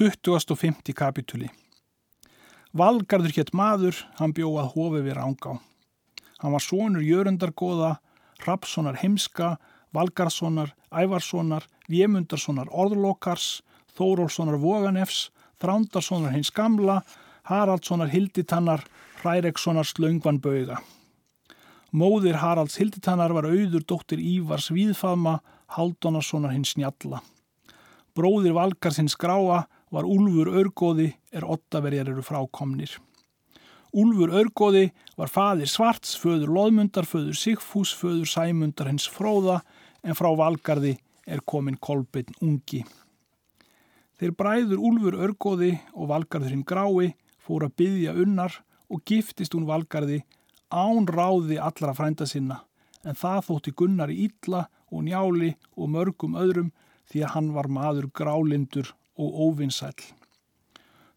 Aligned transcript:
2050 0.00 0.94
kapituli 0.96 1.50
Valgarður 2.72 3.34
hétt 3.36 3.50
maður, 3.52 3.98
hann 4.16 4.32
bjóð 4.32 4.70
hófi 4.72 5.02
við 5.04 5.18
rángá. 5.18 5.58
Hann 6.40 6.54
var 6.54 6.62
sonur 6.64 7.02
Jörundargoða, 7.04 7.90
Rapssonar 8.46 8.96
heimska, 9.02 9.58
Valgarssonar, 9.92 10.70
Ævarssonar, 10.88 11.66
Vémundarssonar 11.92 12.70
orðlokars, 12.72 13.60
Þórólssonar 13.92 14.56
voganefs, 14.62 15.26
Þrándarssonar 15.60 16.32
hins 16.32 16.48
gamla, 16.48 17.02
Haraldssonar 17.50 18.08
hilditannar, 18.08 18.86
Hrærekssonar 19.20 19.84
slöngvanböga. 19.84 20.78
Móðir 21.92 22.38
Haralds 22.40 22.78
hilditannar 22.80 23.36
var 23.36 23.50
auður 23.50 23.84
dóttir 23.84 24.24
Ívars 24.24 24.70
Víðfama, 24.72 25.42
Haldonarssonar 25.76 26.56
hins 26.56 26.72
njalla. 26.80 27.20
Bróðir 28.16 28.56
Valgarsins 28.56 29.18
gráa 29.20 29.66
var 29.90 30.06
Úlfur 30.06 30.50
Örgóði 30.60 31.10
er 31.34 31.46
ottaverjar 31.46 32.10
eru 32.12 32.22
frákomnir. 32.22 32.96
Úlfur 33.90 34.30
Örgóði 34.38 34.90
var 35.18 35.30
fadir 35.32 35.70
Svarts, 35.70 36.14
föður 36.14 36.52
Lóðmundar, 36.54 37.08
föður 37.10 37.34
Sigfús, 37.34 37.90
föður 37.98 38.28
Sæmundar 38.30 38.90
hins 38.90 39.08
fróða 39.10 39.60
en 40.06 40.14
frá 40.14 40.30
Valgarði 40.38 40.96
er 41.26 41.42
komin 41.42 41.78
Kolbeinn 41.82 42.38
ungi. 42.40 42.84
Þeir 44.20 44.36
bræður 44.38 44.82
Úlfur 44.90 45.18
Örgóði 45.26 45.72
og 45.96 46.10
Valgarðurinn 46.12 46.66
Grái 46.68 47.14
fór 47.42 47.66
að 47.66 47.76
byggja 47.82 48.14
unnar 48.14 48.60
og 48.90 49.02
giftist 49.06 49.56
hún 49.56 49.66
Valgarði 49.66 50.22
án 50.70 51.08
ráði 51.10 51.58
allra 51.58 51.94
frænda 51.96 52.28
sinna 52.30 52.60
en 53.06 53.16
það 53.16 53.46
þótti 53.48 53.74
Gunnar 53.76 54.12
í 54.12 54.26
Ítla 54.28 54.66
og 54.90 55.04
Njáli 55.06 55.54
og 55.74 55.90
mörgum 55.94 56.36
öðrum 56.38 56.70
því 57.10 57.24
að 57.24 57.34
hann 57.34 57.52
var 57.56 57.68
maður 57.72 58.10
grálindur 58.14 58.92
og 59.20 59.36
óvinnsæl. 59.44 59.94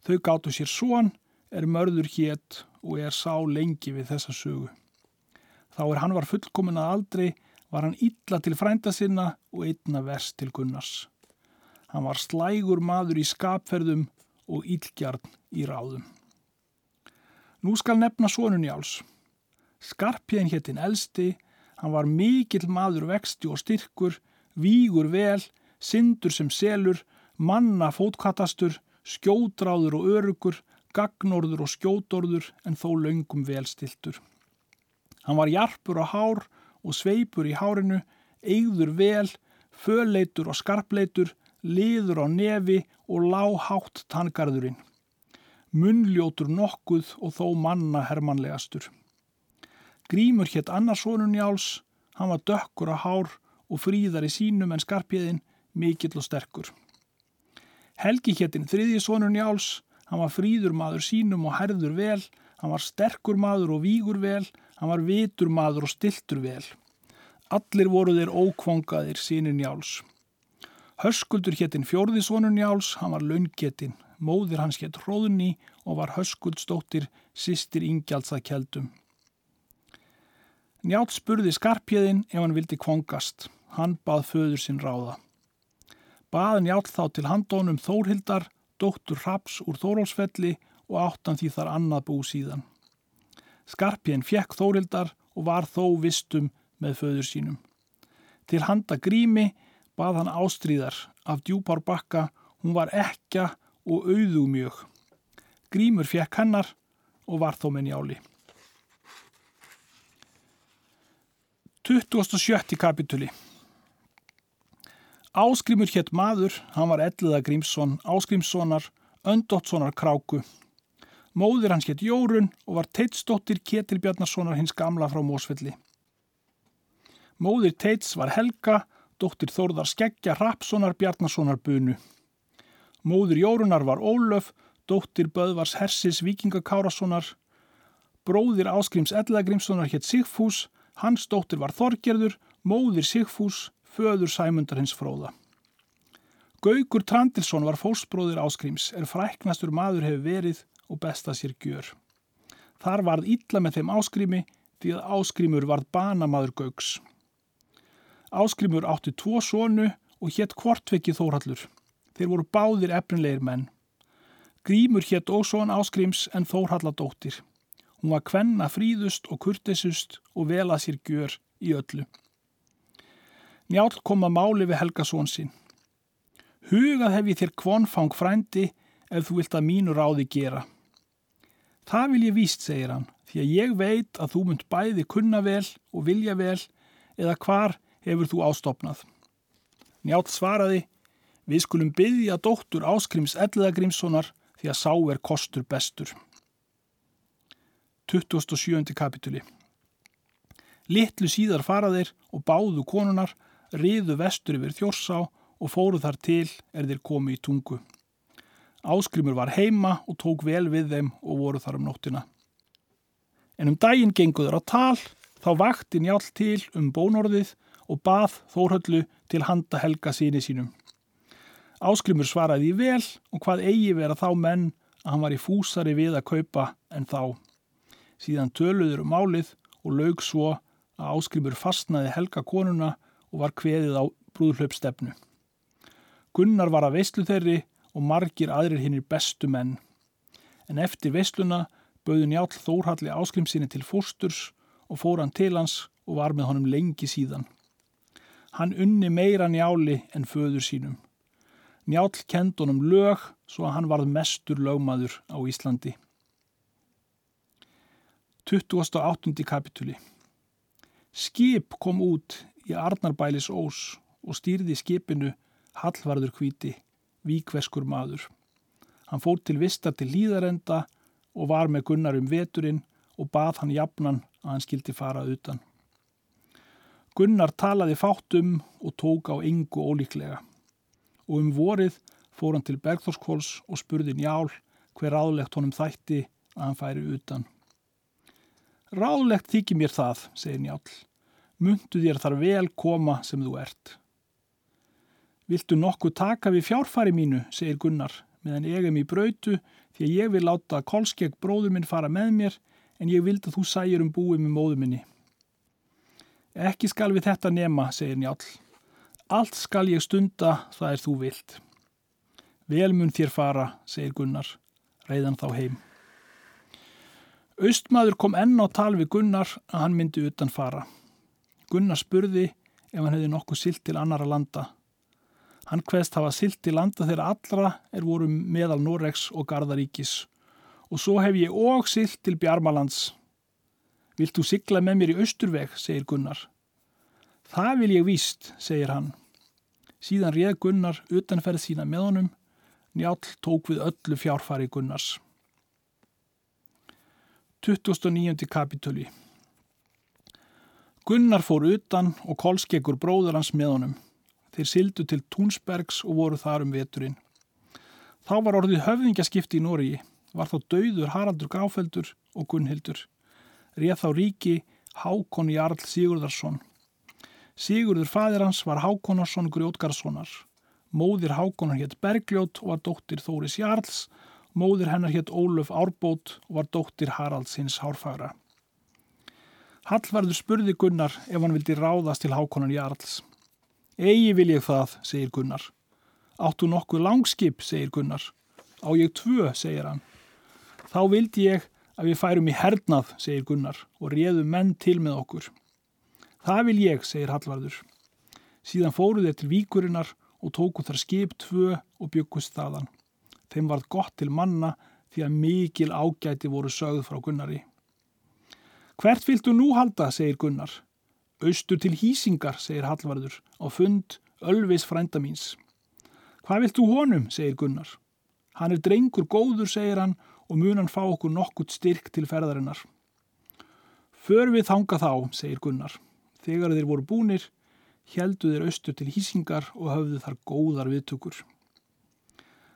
Þau 0.03 0.17
gáttu 0.19 0.51
sér 0.51 0.67
svon, 0.67 1.13
er 1.51 1.69
mörður 1.69 2.09
hétt 2.17 2.63
og 2.83 2.99
er 2.99 3.15
sá 3.15 3.39
lengi 3.47 3.93
við 3.95 4.09
þessa 4.11 4.35
sögu. 4.35 4.67
Þá 5.73 5.83
er 5.87 6.01
hann 6.03 6.15
var 6.17 6.27
fullkomin 6.27 6.79
að 6.81 6.91
aldrei, 6.97 7.29
var 7.71 7.87
hann 7.87 7.97
illa 8.03 8.39
til 8.43 8.57
frænda 8.57 8.91
sinna 8.93 9.33
og 9.53 9.65
einna 9.69 10.03
vers 10.05 10.33
til 10.37 10.51
Gunnars. 10.53 11.07
Hann 11.93 12.05
var 12.05 12.19
slægur 12.19 12.81
maður 12.83 13.21
í 13.21 13.25
skapferðum 13.25 14.07
og 14.49 14.67
ílgjarn 14.67 15.23
í 15.55 15.65
ráðum. 15.69 16.03
Nú 17.63 17.77
skal 17.79 18.01
nefna 18.01 18.27
sonun 18.27 18.65
Jáls. 18.67 18.99
Skarpjæn 19.79 20.51
héttin 20.51 20.81
elsti, 20.81 21.33
hann 21.79 21.93
var 21.95 22.09
mikill 22.09 22.67
maður 22.67 23.07
vexti 23.13 23.47
og 23.47 23.61
styrkur, 23.61 24.19
vígur 24.59 25.09
vel, 25.13 25.41
syndur 25.79 26.31
sem 26.31 26.49
selur, 26.51 26.99
manna 27.37 27.91
fótkattastur, 27.91 28.79
skjótráður 29.03 29.97
og 29.99 30.09
örugur, 30.17 30.59
gagnorður 30.93 31.65
og 31.65 31.71
skjótorður 31.73 32.51
en 32.65 32.77
þó 32.77 32.93
laungum 33.01 33.43
velstiltur. 33.47 34.19
Hann 35.23 35.39
var 35.39 35.51
jarpur 35.51 36.01
á 36.03 36.05
hár 36.05 36.43
og 36.83 36.95
sveipur 36.95 37.47
í 37.47 37.55
hárinu, 37.57 38.01
eigður 38.43 38.91
vel, 38.97 39.29
föleitur 39.71 40.51
og 40.51 40.59
skarpleitur, 40.59 41.31
liður 41.63 42.23
á 42.23 42.27
nefi 42.27 42.83
og 43.07 43.29
láhátt 43.31 44.03
tangarðurinn. 44.11 44.77
Munnljótur 45.73 46.51
nokkuð 46.51 47.15
og 47.23 47.33
þó 47.33 47.47
manna 47.57 48.03
hermanlegastur. 48.05 48.91
Grímur 50.11 50.51
hétt 50.51 50.69
annarsonun 50.69 51.33
Jáls, 51.33 51.81
hann 52.19 52.29
var 52.29 52.43
dökkur 52.45 52.91
á 52.93 52.97
hár 52.99 53.31
og 53.71 53.81
fríðar 53.81 54.27
í 54.27 54.29
sínum 54.29 54.75
en 54.75 54.83
skarpjeðin, 54.83 55.41
mikill 55.73 56.19
og 56.19 56.27
sterkur. 56.27 56.69
Helgi 58.03 58.33
héttin 58.35 58.65
þriðji 58.67 58.99
sonur 58.99 59.29
Njáls, 59.31 59.79
hann 60.09 60.19
var 60.19 60.31
fríður 60.35 60.73
maður 60.75 61.05
sínum 61.05 61.45
og 61.47 61.53
herður 61.55 61.93
vel, 61.95 62.17
hann 62.59 62.73
var 62.73 62.83
sterkur 62.83 63.39
maður 63.39 63.77
og 63.77 63.85
vígur 63.85 64.19
vel, 64.19 64.43
hann 64.81 64.91
var 64.91 65.05
vitur 65.07 65.47
maður 65.47 65.87
og 65.87 65.93
stiltur 65.93 66.41
vel. 66.43 66.65
Allir 67.47 67.87
voru 67.93 68.17
þeir 68.17 68.33
ókvangaðir 68.33 69.23
sínir 69.23 69.55
Njáls. 69.55 70.01
Höskuldur 70.99 71.55
héttin 71.55 71.87
fjórði 71.87 72.25
sonur 72.27 72.51
Njáls, 72.51 72.97
hann 72.99 73.15
var 73.15 73.23
laungetinn, 73.23 73.95
móðir 74.19 74.59
hans 74.59 74.83
hétt 74.83 74.99
Hróðni 75.05 75.53
og 75.87 76.01
var 76.03 76.17
höskuldstóttir 76.19 77.07
sýstir 77.31 77.87
keldum. 78.43 78.91
Njáls 80.83 81.23
spurði 81.23 81.55
skarpjeðinn 81.55 82.25
ef 82.27 82.41
hann 82.41 82.57
vildi 82.59 82.75
kvangast. 82.75 83.47
Hann 83.79 83.95
bað 84.03 84.27
föður 84.27 84.59
sinn 84.59 84.83
ráða 84.83 85.21
baðan 86.33 86.67
jáll 86.69 86.87
þá 86.89 87.03
til 87.13 87.27
handónum 87.29 87.77
Þórhildar, 87.77 88.47
dóttur 88.81 89.19
Raps 89.21 89.59
úr 89.67 89.77
Þórólsfelli 89.77 90.55
og 90.89 90.97
áttan 91.03 91.37
því 91.37 91.51
þar 91.53 91.69
annað 91.75 92.05
bú 92.09 92.17
síðan. 92.25 92.63
Skarpjén 93.69 94.25
fjekk 94.25 94.57
Þórhildar 94.57 95.13
og 95.37 95.45
var 95.47 95.69
þó 95.69 95.93
vistum 96.01 96.49
með 96.81 96.97
föður 96.99 97.27
sínum. 97.29 97.59
Til 98.49 98.63
handa 98.65 98.97
grími 98.97 99.51
bað 99.97 100.19
hann 100.19 100.33
ástríðar 100.33 100.97
af 101.29 101.45
djúpár 101.45 101.83
bakka, 101.85 102.27
hún 102.63 102.73
var 102.75 102.91
ekja 102.91 103.53
og 103.85 104.09
auðu 104.09 104.47
mjög. 104.49 104.83
Grímur 105.71 106.09
fjekk 106.09 106.41
hennar 106.41 106.73
og 107.29 107.39
var 107.45 107.55
þó 107.61 107.69
með 107.71 107.87
njáli. 107.87 108.19
27. 111.83 112.77
kapituli 112.79 113.29
Áskrimur 115.33 115.89
hétt 115.89 116.11
maður, 116.13 116.53
hann 116.75 116.91
var 116.91 117.01
Elliða 117.01 117.39
Grímsson, 117.41 117.95
Áskrimssonar, 118.05 118.85
Öndóttssonar 119.25 119.95
Kráku. 119.97 120.43
Móðir 121.33 121.73
hans 121.73 121.87
hétt 121.89 122.03
Jórun 122.05 122.51
og 122.69 122.77
var 122.77 122.85
Teitsdóttir 122.93 123.63
Ketil 123.65 123.97
Bjarnarssonar 123.97 124.59
hins 124.59 124.75
gamla 124.77 125.09
frá 125.09 125.23
Mósfelli. 125.25 125.73
Móðir 127.41 127.73
Teits 127.73 128.13
var 128.13 128.35
Helga, 128.37 128.83
dóttir 129.17 129.49
Þórðar 129.49 129.89
Skeggja 129.89 130.37
Rapssonar 130.37 130.93
Bjarnarssonar 130.93 131.57
Bunu. 131.57 131.97
Móðir 133.01 133.41
Jórunar 133.41 133.89
var 133.89 134.05
Ólöf, 134.05 134.53
dóttir 134.85 135.33
Böðvars 135.33 135.79
Hersis 135.81 136.21
Vikingakárassonar. 136.21 137.25
Bróðir 138.21 138.69
Áskrims 138.69 139.09
Elliða 139.09 139.41
Grímssonar 139.49 139.89
hétt 139.89 140.05
Sigfús, 140.05 140.67
hans 141.01 141.25
dóttir 141.25 141.57
var 141.57 141.73
Þorgerður, 141.73 142.37
móðir 142.61 143.09
Sigfús, 143.09 143.71
föður 143.93 144.31
sæmundar 144.31 144.81
hins 144.81 144.93
fróða. 144.95 145.31
Gaugur 146.63 147.03
Trandilsson 147.03 147.65
var 147.67 147.75
fósbróðir 147.75 148.39
áskrims, 148.39 148.93
er 148.95 149.05
fræknastur 149.09 149.73
maður 149.75 150.05
hefur 150.07 150.23
verið 150.23 150.63
og 150.87 151.01
besta 151.03 151.33
sér 151.35 151.55
gjör. 151.59 151.89
Þar 152.79 153.03
varð 153.07 153.27
illa 153.35 153.59
með 153.59 153.79
þeim 153.79 153.91
áskrimi 153.91 154.41
því 154.83 154.93
að 154.95 155.11
áskrimur 155.17 155.67
varð 155.67 155.89
banamaður 155.95 156.53
Gaugs. 156.61 156.93
Áskrimur 158.31 158.87
átti 158.89 159.11
tvo 159.11 159.41
sonu 159.43 159.89
og 160.23 160.33
hétt 160.37 160.55
Kvortveki 160.55 161.13
Þórhallur. 161.15 161.67
Þeir 162.15 162.31
voru 162.31 162.47
báðir 162.47 162.95
efninleir 162.95 163.43
menn. 163.43 163.67
Grímur 164.63 165.03
hétt 165.03 165.27
ósón 165.27 165.73
áskrims 165.73 166.29
en 166.33 166.47
Þórhalladóttir. 166.47 167.41
Hún 167.99 168.15
var 168.15 168.23
kvenna 168.23 168.69
fríðust 168.71 169.27
og 169.31 169.43
kurtisust 169.43 170.21
og 170.35 170.47
vel 170.51 170.69
að 170.71 170.83
sér 170.85 170.99
gjör 171.07 171.39
í 171.59 171.75
öllu. 171.75 172.07
Njál 173.71 173.91
kom 174.03 174.25
að 174.27 174.35
máli 174.35 174.67
við 174.67 174.79
Helga 174.81 175.05
són 175.07 175.29
sín. 175.29 175.51
Hugað 176.71 177.15
hef 177.15 177.29
ég 177.31 177.39
þér 177.39 177.53
kvonfang 177.59 178.15
frændi 178.15 178.69
ef 179.11 179.27
þú 179.27 179.39
vilt 179.39 179.55
að 179.57 179.67
mínu 179.67 179.95
ráði 179.95 180.25
gera. 180.31 180.63
Það 181.87 182.13
vil 182.13 182.23
ég 182.27 182.35
víst, 182.37 182.63
segir 182.63 182.93
hann, 182.93 183.07
því 183.27 183.41
að 183.41 183.53
ég 183.53 183.73
veit 183.79 184.19
að 184.21 184.35
þú 184.35 184.43
munt 184.47 184.67
bæði 184.71 185.03
kunna 185.09 185.41
vel 185.43 185.65
og 185.91 186.05
vilja 186.07 186.35
vel 186.39 186.59
eða 187.19 187.35
hvar 187.43 187.77
hefur 188.07 188.29
þú 188.31 188.43
ástopnað. 188.47 189.03
Njál 190.03 190.23
svaraði, 190.27 190.83
við 191.47 191.65
skulum 191.65 191.91
byggja 191.95 192.39
dóttur 192.39 192.87
áskrims 192.87 193.35
Elliðagrimssonar 193.35 194.31
því 194.59 194.71
að 194.71 194.79
sá 194.79 194.93
er 195.11 195.19
kostur 195.19 195.65
bestur. 195.67 196.13
27. 198.11 198.93
kapituli 198.95 199.41
Littlu 200.91 201.29
síðar 201.31 201.63
faraðir 201.63 202.11
og 202.35 202.43
báðu 202.47 202.83
konunar 202.87 203.31
riðu 203.79 204.17
vestur 204.19 204.59
yfir 204.59 204.75
þjórsá 204.77 205.23
og 205.23 205.71
fóru 205.71 205.99
þar 206.01 206.19
til 206.21 206.47
er 206.73 206.87
þeir 206.89 207.01
komi 207.05 207.37
í 207.37 207.41
tungu. 207.41 207.79
Áskrimur 208.83 209.35
var 209.37 209.53
heima 209.55 210.01
og 210.11 210.17
tók 210.19 210.43
vel 210.43 210.67
við 210.71 210.89
þeim 210.91 211.11
og 211.23 211.39
voru 211.39 211.61
þar 211.63 211.79
um 211.79 211.85
nóttina. 211.87 212.23
En 213.57 213.71
um 213.71 213.77
daginn 213.79 214.11
genguður 214.11 214.59
á 214.59 214.61
tal, 214.65 214.99
þá 215.39 215.51
vakti 215.59 216.01
njál 216.03 216.19
til 216.35 216.59
um 216.75 216.89
bónorðið 216.91 217.53
og 217.87 218.01
bað 218.03 218.39
Þórhöllu 218.51 219.03
til 219.31 219.43
handa 219.47 219.79
helga 219.79 220.11
síni 220.15 220.41
sínum. 220.43 220.71
Áskrimur 221.83 222.27
svaraði 222.27 222.71
í 222.71 222.77
vel 222.79 223.01
og 223.31 223.43
hvað 223.43 223.63
eigi 223.67 223.93
vera 223.95 224.15
þá 224.19 224.29
menn 224.39 224.69
að 225.03 225.09
hann 225.11 225.23
var 225.23 225.35
í 225.35 225.39
fúsari 225.39 225.95
við 225.95 226.17
að 226.17 226.27
kaupa 226.31 226.67
en 226.91 227.07
þá. 227.07 227.35
Síðan 228.19 228.53
töluður 228.55 229.03
um 229.03 229.11
málið 229.11 229.55
og 229.83 229.97
laug 229.99 230.23
svo 230.23 230.53
að 230.53 231.17
Áskrimur 231.17 231.57
fastnaði 231.59 232.13
helga 232.15 232.43
konuna 232.47 232.93
og 233.33 233.41
var 233.41 233.55
kveðið 233.57 233.97
á 233.97 234.03
brúðhlaup 234.37 234.75
stefnu. 234.77 235.13
Gunnar 236.33 236.71
var 236.73 236.85
að 236.87 236.99
veistlu 236.99 237.25
þeirri 237.25 237.63
og 237.93 238.05
margir 238.05 238.53
aðrir 238.53 238.81
hinnir 238.81 239.05
bestu 239.09 239.49
menn. 239.49 239.75
En 240.69 240.79
eftir 240.81 241.13
veisluna 241.13 241.65
bauði 242.05 242.29
Njál 242.29 242.47
Þórhalli 242.53 243.11
áskrimsinni 243.13 243.69
til 243.69 243.83
fósturs 243.85 244.51
og 244.89 245.01
fór 245.01 245.21
hann 245.21 245.33
til 245.33 245.57
hans 245.57 245.87
og 246.07 246.19
var 246.21 246.33
með 246.33 246.49
honum 246.49 246.69
lengi 246.69 247.09
síðan. 247.09 247.45
Hann 248.53 248.73
unni 248.77 249.09
meira 249.09 249.49
njáli 249.49 250.03
en 250.13 250.29
föður 250.29 250.61
sínum. 250.61 250.97
Njál 251.89 252.11
kend 252.29 252.59
honum 252.61 252.83
lög 252.85 253.19
svo 253.49 253.67
að 253.67 253.75
hann 253.77 253.91
varð 253.91 254.09
mestur 254.09 254.61
lögmaður 254.61 255.19
á 255.27 255.37
Íslandi. 255.41 255.95
28. 258.49 259.43
kapituli 259.47 259.95
Skip 261.13 261.77
kom 261.79 262.01
út 262.03 262.41
í 262.69 262.75
Arnarbælis 262.77 263.49
ós 263.51 263.97
og 264.23 264.37
stýrði 264.39 264.75
skipinu 264.79 265.33
Hallvarður 265.81 266.31
hvíti, 266.37 266.73
víkveskur 267.25 267.85
maður. 267.87 268.27
Hann 269.09 269.21
fór 269.23 269.39
til 269.41 269.59
vistar 269.61 269.95
til 269.97 270.11
líðarenda 270.13 270.83
og 271.33 271.49
var 271.49 271.71
með 271.71 271.87
gunnar 271.89 272.17
um 272.17 272.29
veturinn 272.29 272.83
og 273.17 273.29
bað 273.33 273.61
hann 273.61 273.73
jafnan 273.73 274.21
að 274.43 274.51
hann 274.51 274.65
skildi 274.65 274.95
fara 274.95 275.23
utan. 275.25 275.59
Gunnar 277.13 277.53
talaði 277.53 277.97
fátt 277.97 278.37
um 278.39 278.55
og 278.81 278.95
tók 278.97 279.29
á 279.29 279.37
yngu 279.45 279.85
ólíklega 279.85 280.39
og 281.29 281.35
um 281.39 281.51
vorið 281.53 281.99
fór 282.33 282.57
hann 282.57 282.65
til 282.65 282.79
Bergþórskóls 282.81 283.59
og 283.67 283.79
spurði 283.81 284.15
njál 284.17 284.49
hver 284.97 285.13
ráðlegt 285.13 285.53
honum 285.57 285.73
þætti 285.73 286.23
að 286.55 286.63
hann 286.65 286.79
færi 286.79 287.03
utan. 287.17 287.45
Ráðlegt 288.93 289.49
þykir 289.49 289.77
mér 289.77 289.93
það, 289.93 290.27
segir 290.37 290.61
njál. 290.61 290.81
Mundu 291.63 292.01
þér 292.03 292.19
þar 292.19 292.39
vel 292.41 292.67
koma 292.75 293.21
sem 293.23 293.43
þú 293.43 293.55
ert. 293.61 293.95
Viltu 295.47 295.77
nokkuð 295.79 296.15
taka 296.17 296.51
við 296.51 296.67
fjárfari 296.69 297.13
mínu, 297.15 297.43
segir 297.51 297.77
Gunnar, 297.79 298.13
meðan 298.43 298.67
ég 298.67 298.87
er 298.87 298.95
mér 298.95 299.07
brautu 299.07 299.57
því 299.95 300.05
að 300.07 300.13
ég 300.17 300.31
vil 300.33 300.43
láta 300.47 300.81
kolskegg 300.83 301.35
bróður 301.43 301.75
minn 301.75 301.87
fara 301.87 302.09
með 302.11 302.31
mér 302.37 302.59
en 302.99 303.11
ég 303.11 303.23
vild 303.25 303.47
að 303.47 303.57
þú 303.57 303.65
sæjur 303.67 304.03
um 304.03 304.11
búið 304.13 304.43
með 304.43 304.55
móðu 304.55 304.79
minni. 304.79 305.01
Ekki 306.53 306.89
skal 306.91 307.11
við 307.15 307.27
þetta 307.27 307.51
nema, 307.53 307.89
segir 307.91 308.19
Njál. 308.19 308.37
Allt 309.33 309.55
skal 309.57 309.87
ég 309.89 310.03
stunda, 310.03 310.67
það 310.75 310.91
er 310.91 311.01
þú 311.01 311.13
vilt. 311.23 311.55
Velmun 312.69 313.13
þér 313.13 313.31
fara, 313.33 313.67
segir 313.89 314.13
Gunnar, 314.17 314.47
reyðan 315.09 315.39
þá 315.39 315.47
heim. 315.57 315.79
Austmaður 317.61 318.17
kom 318.17 318.35
enn 318.37 318.57
á 318.57 318.67
tal 318.73 318.93
við 318.97 319.11
Gunnar 319.13 319.49
að 319.69 319.81
hann 319.85 319.97
myndi 319.97 320.23
utan 320.25 320.49
fara. 320.49 320.85
Gunnar 321.73 321.97
spurði 321.97 322.45
ef 322.93 322.99
hann 322.99 323.15
hefði 323.15 323.31
nokkuð 323.33 323.57
silt 323.57 323.81
til 323.87 323.97
annara 323.97 324.27
landa. 324.29 324.67
Hann 325.71 325.81
hveðst 325.89 326.19
hafa 326.19 326.29
silt 326.35 326.59
til 326.61 326.75
landa 326.77 327.07
þegar 327.07 327.31
allra 327.31 327.71
er 327.89 328.05
voru 328.05 328.27
meðal 328.29 328.77
Noregs 328.83 329.31
og 329.33 329.47
Gardaríkis 329.49 330.27
og 330.93 331.01
svo 331.01 331.17
hef 331.23 331.33
ég 331.39 331.49
og 331.49 331.87
silt 331.89 332.19
til 332.21 332.37
Bjarmalands. 332.37 333.15
Vilt 334.19 334.35
þú 334.37 334.45
sigla 334.45 334.83
með 334.85 334.99
mér 334.99 335.13
í 335.15 335.17
austurveg, 335.23 335.73
segir 335.73 336.05
Gunnar. 336.05 336.37
Það 337.49 337.79
vil 337.79 337.95
ég 337.95 338.05
víst, 338.05 338.51
segir 338.61 338.93
hann. 338.93 339.09
Síðan 339.97 340.35
réð 340.37 340.59
Gunnar 340.61 341.01
utanferð 341.09 341.63
sína 341.63 341.87
með 341.89 342.05
honum, 342.05 342.29
njál 342.93 343.17
tók 343.41 343.73
við 343.73 343.81
öllu 343.87 344.19
fjárfari 344.19 344.69
Gunnars. 344.69 345.15
29. 347.65 348.45
kapitöli 348.45 349.09
Gunnar 351.03 351.41
fór 351.43 351.65
utan 351.67 352.13
og 352.23 352.37
kolskeggur 352.39 352.95
bróður 352.95 353.35
hans 353.35 353.49
með 353.51 353.71
honum. 353.73 353.93
Þeir 354.55 354.67
sildu 354.69 355.03
til 355.03 355.19
Túnsbergs 355.33 355.97
og 356.07 356.15
voru 356.15 356.37
þar 356.39 356.63
um 356.63 356.69
veturinn. 356.71 357.17
Þá 358.23 358.35
var 358.45 358.55
orðið 358.61 358.85
höfðingjaskipti 358.85 359.59
í 359.59 359.63
Nóriði 359.65 359.97
var 360.31 360.47
þá 360.47 360.61
dauður 360.71 361.11
Haraldur 361.11 361.49
Gráfeldur 361.51 362.11
og 362.39 362.47
Gunnhildur. 362.53 363.01
Réð 363.75 363.99
þá 363.99 364.07
ríki 364.15 364.53
Hákon 365.01 365.51
Jarl 365.51 365.83
Sigurðarsson. 365.83 366.61
Sigurður 367.59 368.07
fadir 368.07 368.45
hans 368.45 368.61
var 368.63 368.79
Hákonarsson 368.85 369.51
Grjótgarssonar. 369.51 370.29
Móðir 370.95 371.35
Hákonar 371.35 371.81
hétt 371.81 371.97
Bergljót 371.99 372.63
og 372.63 372.71
var 372.71 372.79
dóttir 372.85 373.19
Þóris 373.19 373.57
Jarls. 373.59 374.05
Móðir 374.55 374.93
hennar 374.93 375.11
hétt 375.11 375.33
Óluf 375.35 375.67
Árbót 375.67 376.37
og 376.47 376.61
var 376.61 376.71
dóttir 376.71 377.11
Haralds 377.17 377.57
hins 377.59 377.81
Hárfagra. 377.83 378.31
Hallvarður 379.83 380.37
spurði 380.37 380.73
Gunnar 380.79 381.11
ef 381.27 381.41
hann 381.43 381.51
vildi 381.51 381.75
ráðast 381.75 382.23
til 382.23 382.31
Hákonar 382.31 382.71
Jarls. 382.71 383.17
Egi 383.99 384.29
vil 384.37 384.53
ég 384.53 384.61
það, 384.63 384.93
segir 385.03 385.31
Gunnar. 385.35 385.65
Áttu 386.39 386.69
nokkuð 386.71 387.03
langskip, 387.03 387.59
segir 387.59 387.91
Gunnar. 387.91 388.23
Á 388.79 388.95
ég 388.95 389.11
tvö, 389.11 389.49
segir 389.51 389.89
hann. 389.89 389.99
Þá 390.87 391.01
vildi 391.11 391.49
ég 391.49 391.67
að 391.99 392.07
við 392.07 392.21
færum 392.21 392.47
í 392.47 392.55
hernað, 392.55 393.11
segir 393.19 393.43
Gunnar, 393.49 393.81
og 393.99 394.15
réðum 394.15 394.55
menn 394.55 394.71
til 394.79 395.01
með 395.03 395.19
okkur. 395.25 395.51
Það 396.47 396.63
vil 396.69 396.77
ég, 396.85 397.03
segir 397.03 397.35
Hallvarður. 397.35 397.81
Síðan 398.63 398.95
fóruð 398.95 399.27
þeir 399.27 399.37
til 399.41 399.51
víkurinnar 399.51 400.15
og 400.39 400.55
tóku 400.55 400.87
þar 400.87 401.01
skip 401.03 401.35
tvö 401.43 401.75
og 401.75 402.13
byggust 402.15 402.55
þaðan. 402.55 402.87
Þeim 403.51 403.67
varð 403.67 403.91
gott 403.91 404.15
til 404.15 404.31
manna 404.31 404.77
því 405.11 405.27
að 405.27 405.37
mikil 405.43 405.91
ágæti 405.91 406.47
voru 406.47 406.71
sögð 406.71 407.03
frá 407.09 407.19
Gunnari. 407.19 407.65
Hvert 409.01 409.25
viltu 409.27 409.53
nú 409.53 409.73
halda, 409.73 410.11
segir 410.13 410.37
Gunnar. 410.37 410.69
Austur 411.43 411.79
til 411.81 411.95
hýsingar, 411.97 412.59
segir 412.61 412.85
Hallvarður, 412.87 413.39
á 413.59 413.67
fund 413.67 414.19
Ölvis 414.43 414.85
frænda 414.85 415.19
míns. 415.19 415.55
Hvað 416.43 416.67
viltu 416.67 416.85
honum, 416.87 417.29
segir 417.31 417.55
Gunnar. 417.55 417.89
Hann 418.59 418.75
er 418.75 418.81
drengur 418.83 419.25
góður, 419.25 419.69
segir 419.71 419.99
hann, 419.99 420.17
og 420.49 420.59
mun 420.59 420.77
hann 420.77 420.91
fá 420.91 421.01
okkur 421.01 421.31
nokkurt 421.33 421.71
styrk 421.73 422.11
til 422.13 422.27
ferðarinnar. 422.29 422.77
För 424.13 424.51
við 424.53 424.67
þanga 424.69 424.99
þá, 425.01 425.11
segir 425.35 425.59
Gunnar. 425.63 425.95
Þegar 426.43 426.75
þeir 426.75 426.87
voru 426.87 427.07
búnir, 427.07 427.47
heldu 428.13 428.51
þeir 428.53 428.67
austur 428.67 428.95
til 428.99 429.09
hýsingar 429.09 429.71
og 429.73 429.89
höfðu 429.89 430.21
þar 430.21 430.37
góðar 430.45 430.91
viðtökur. 430.91 431.41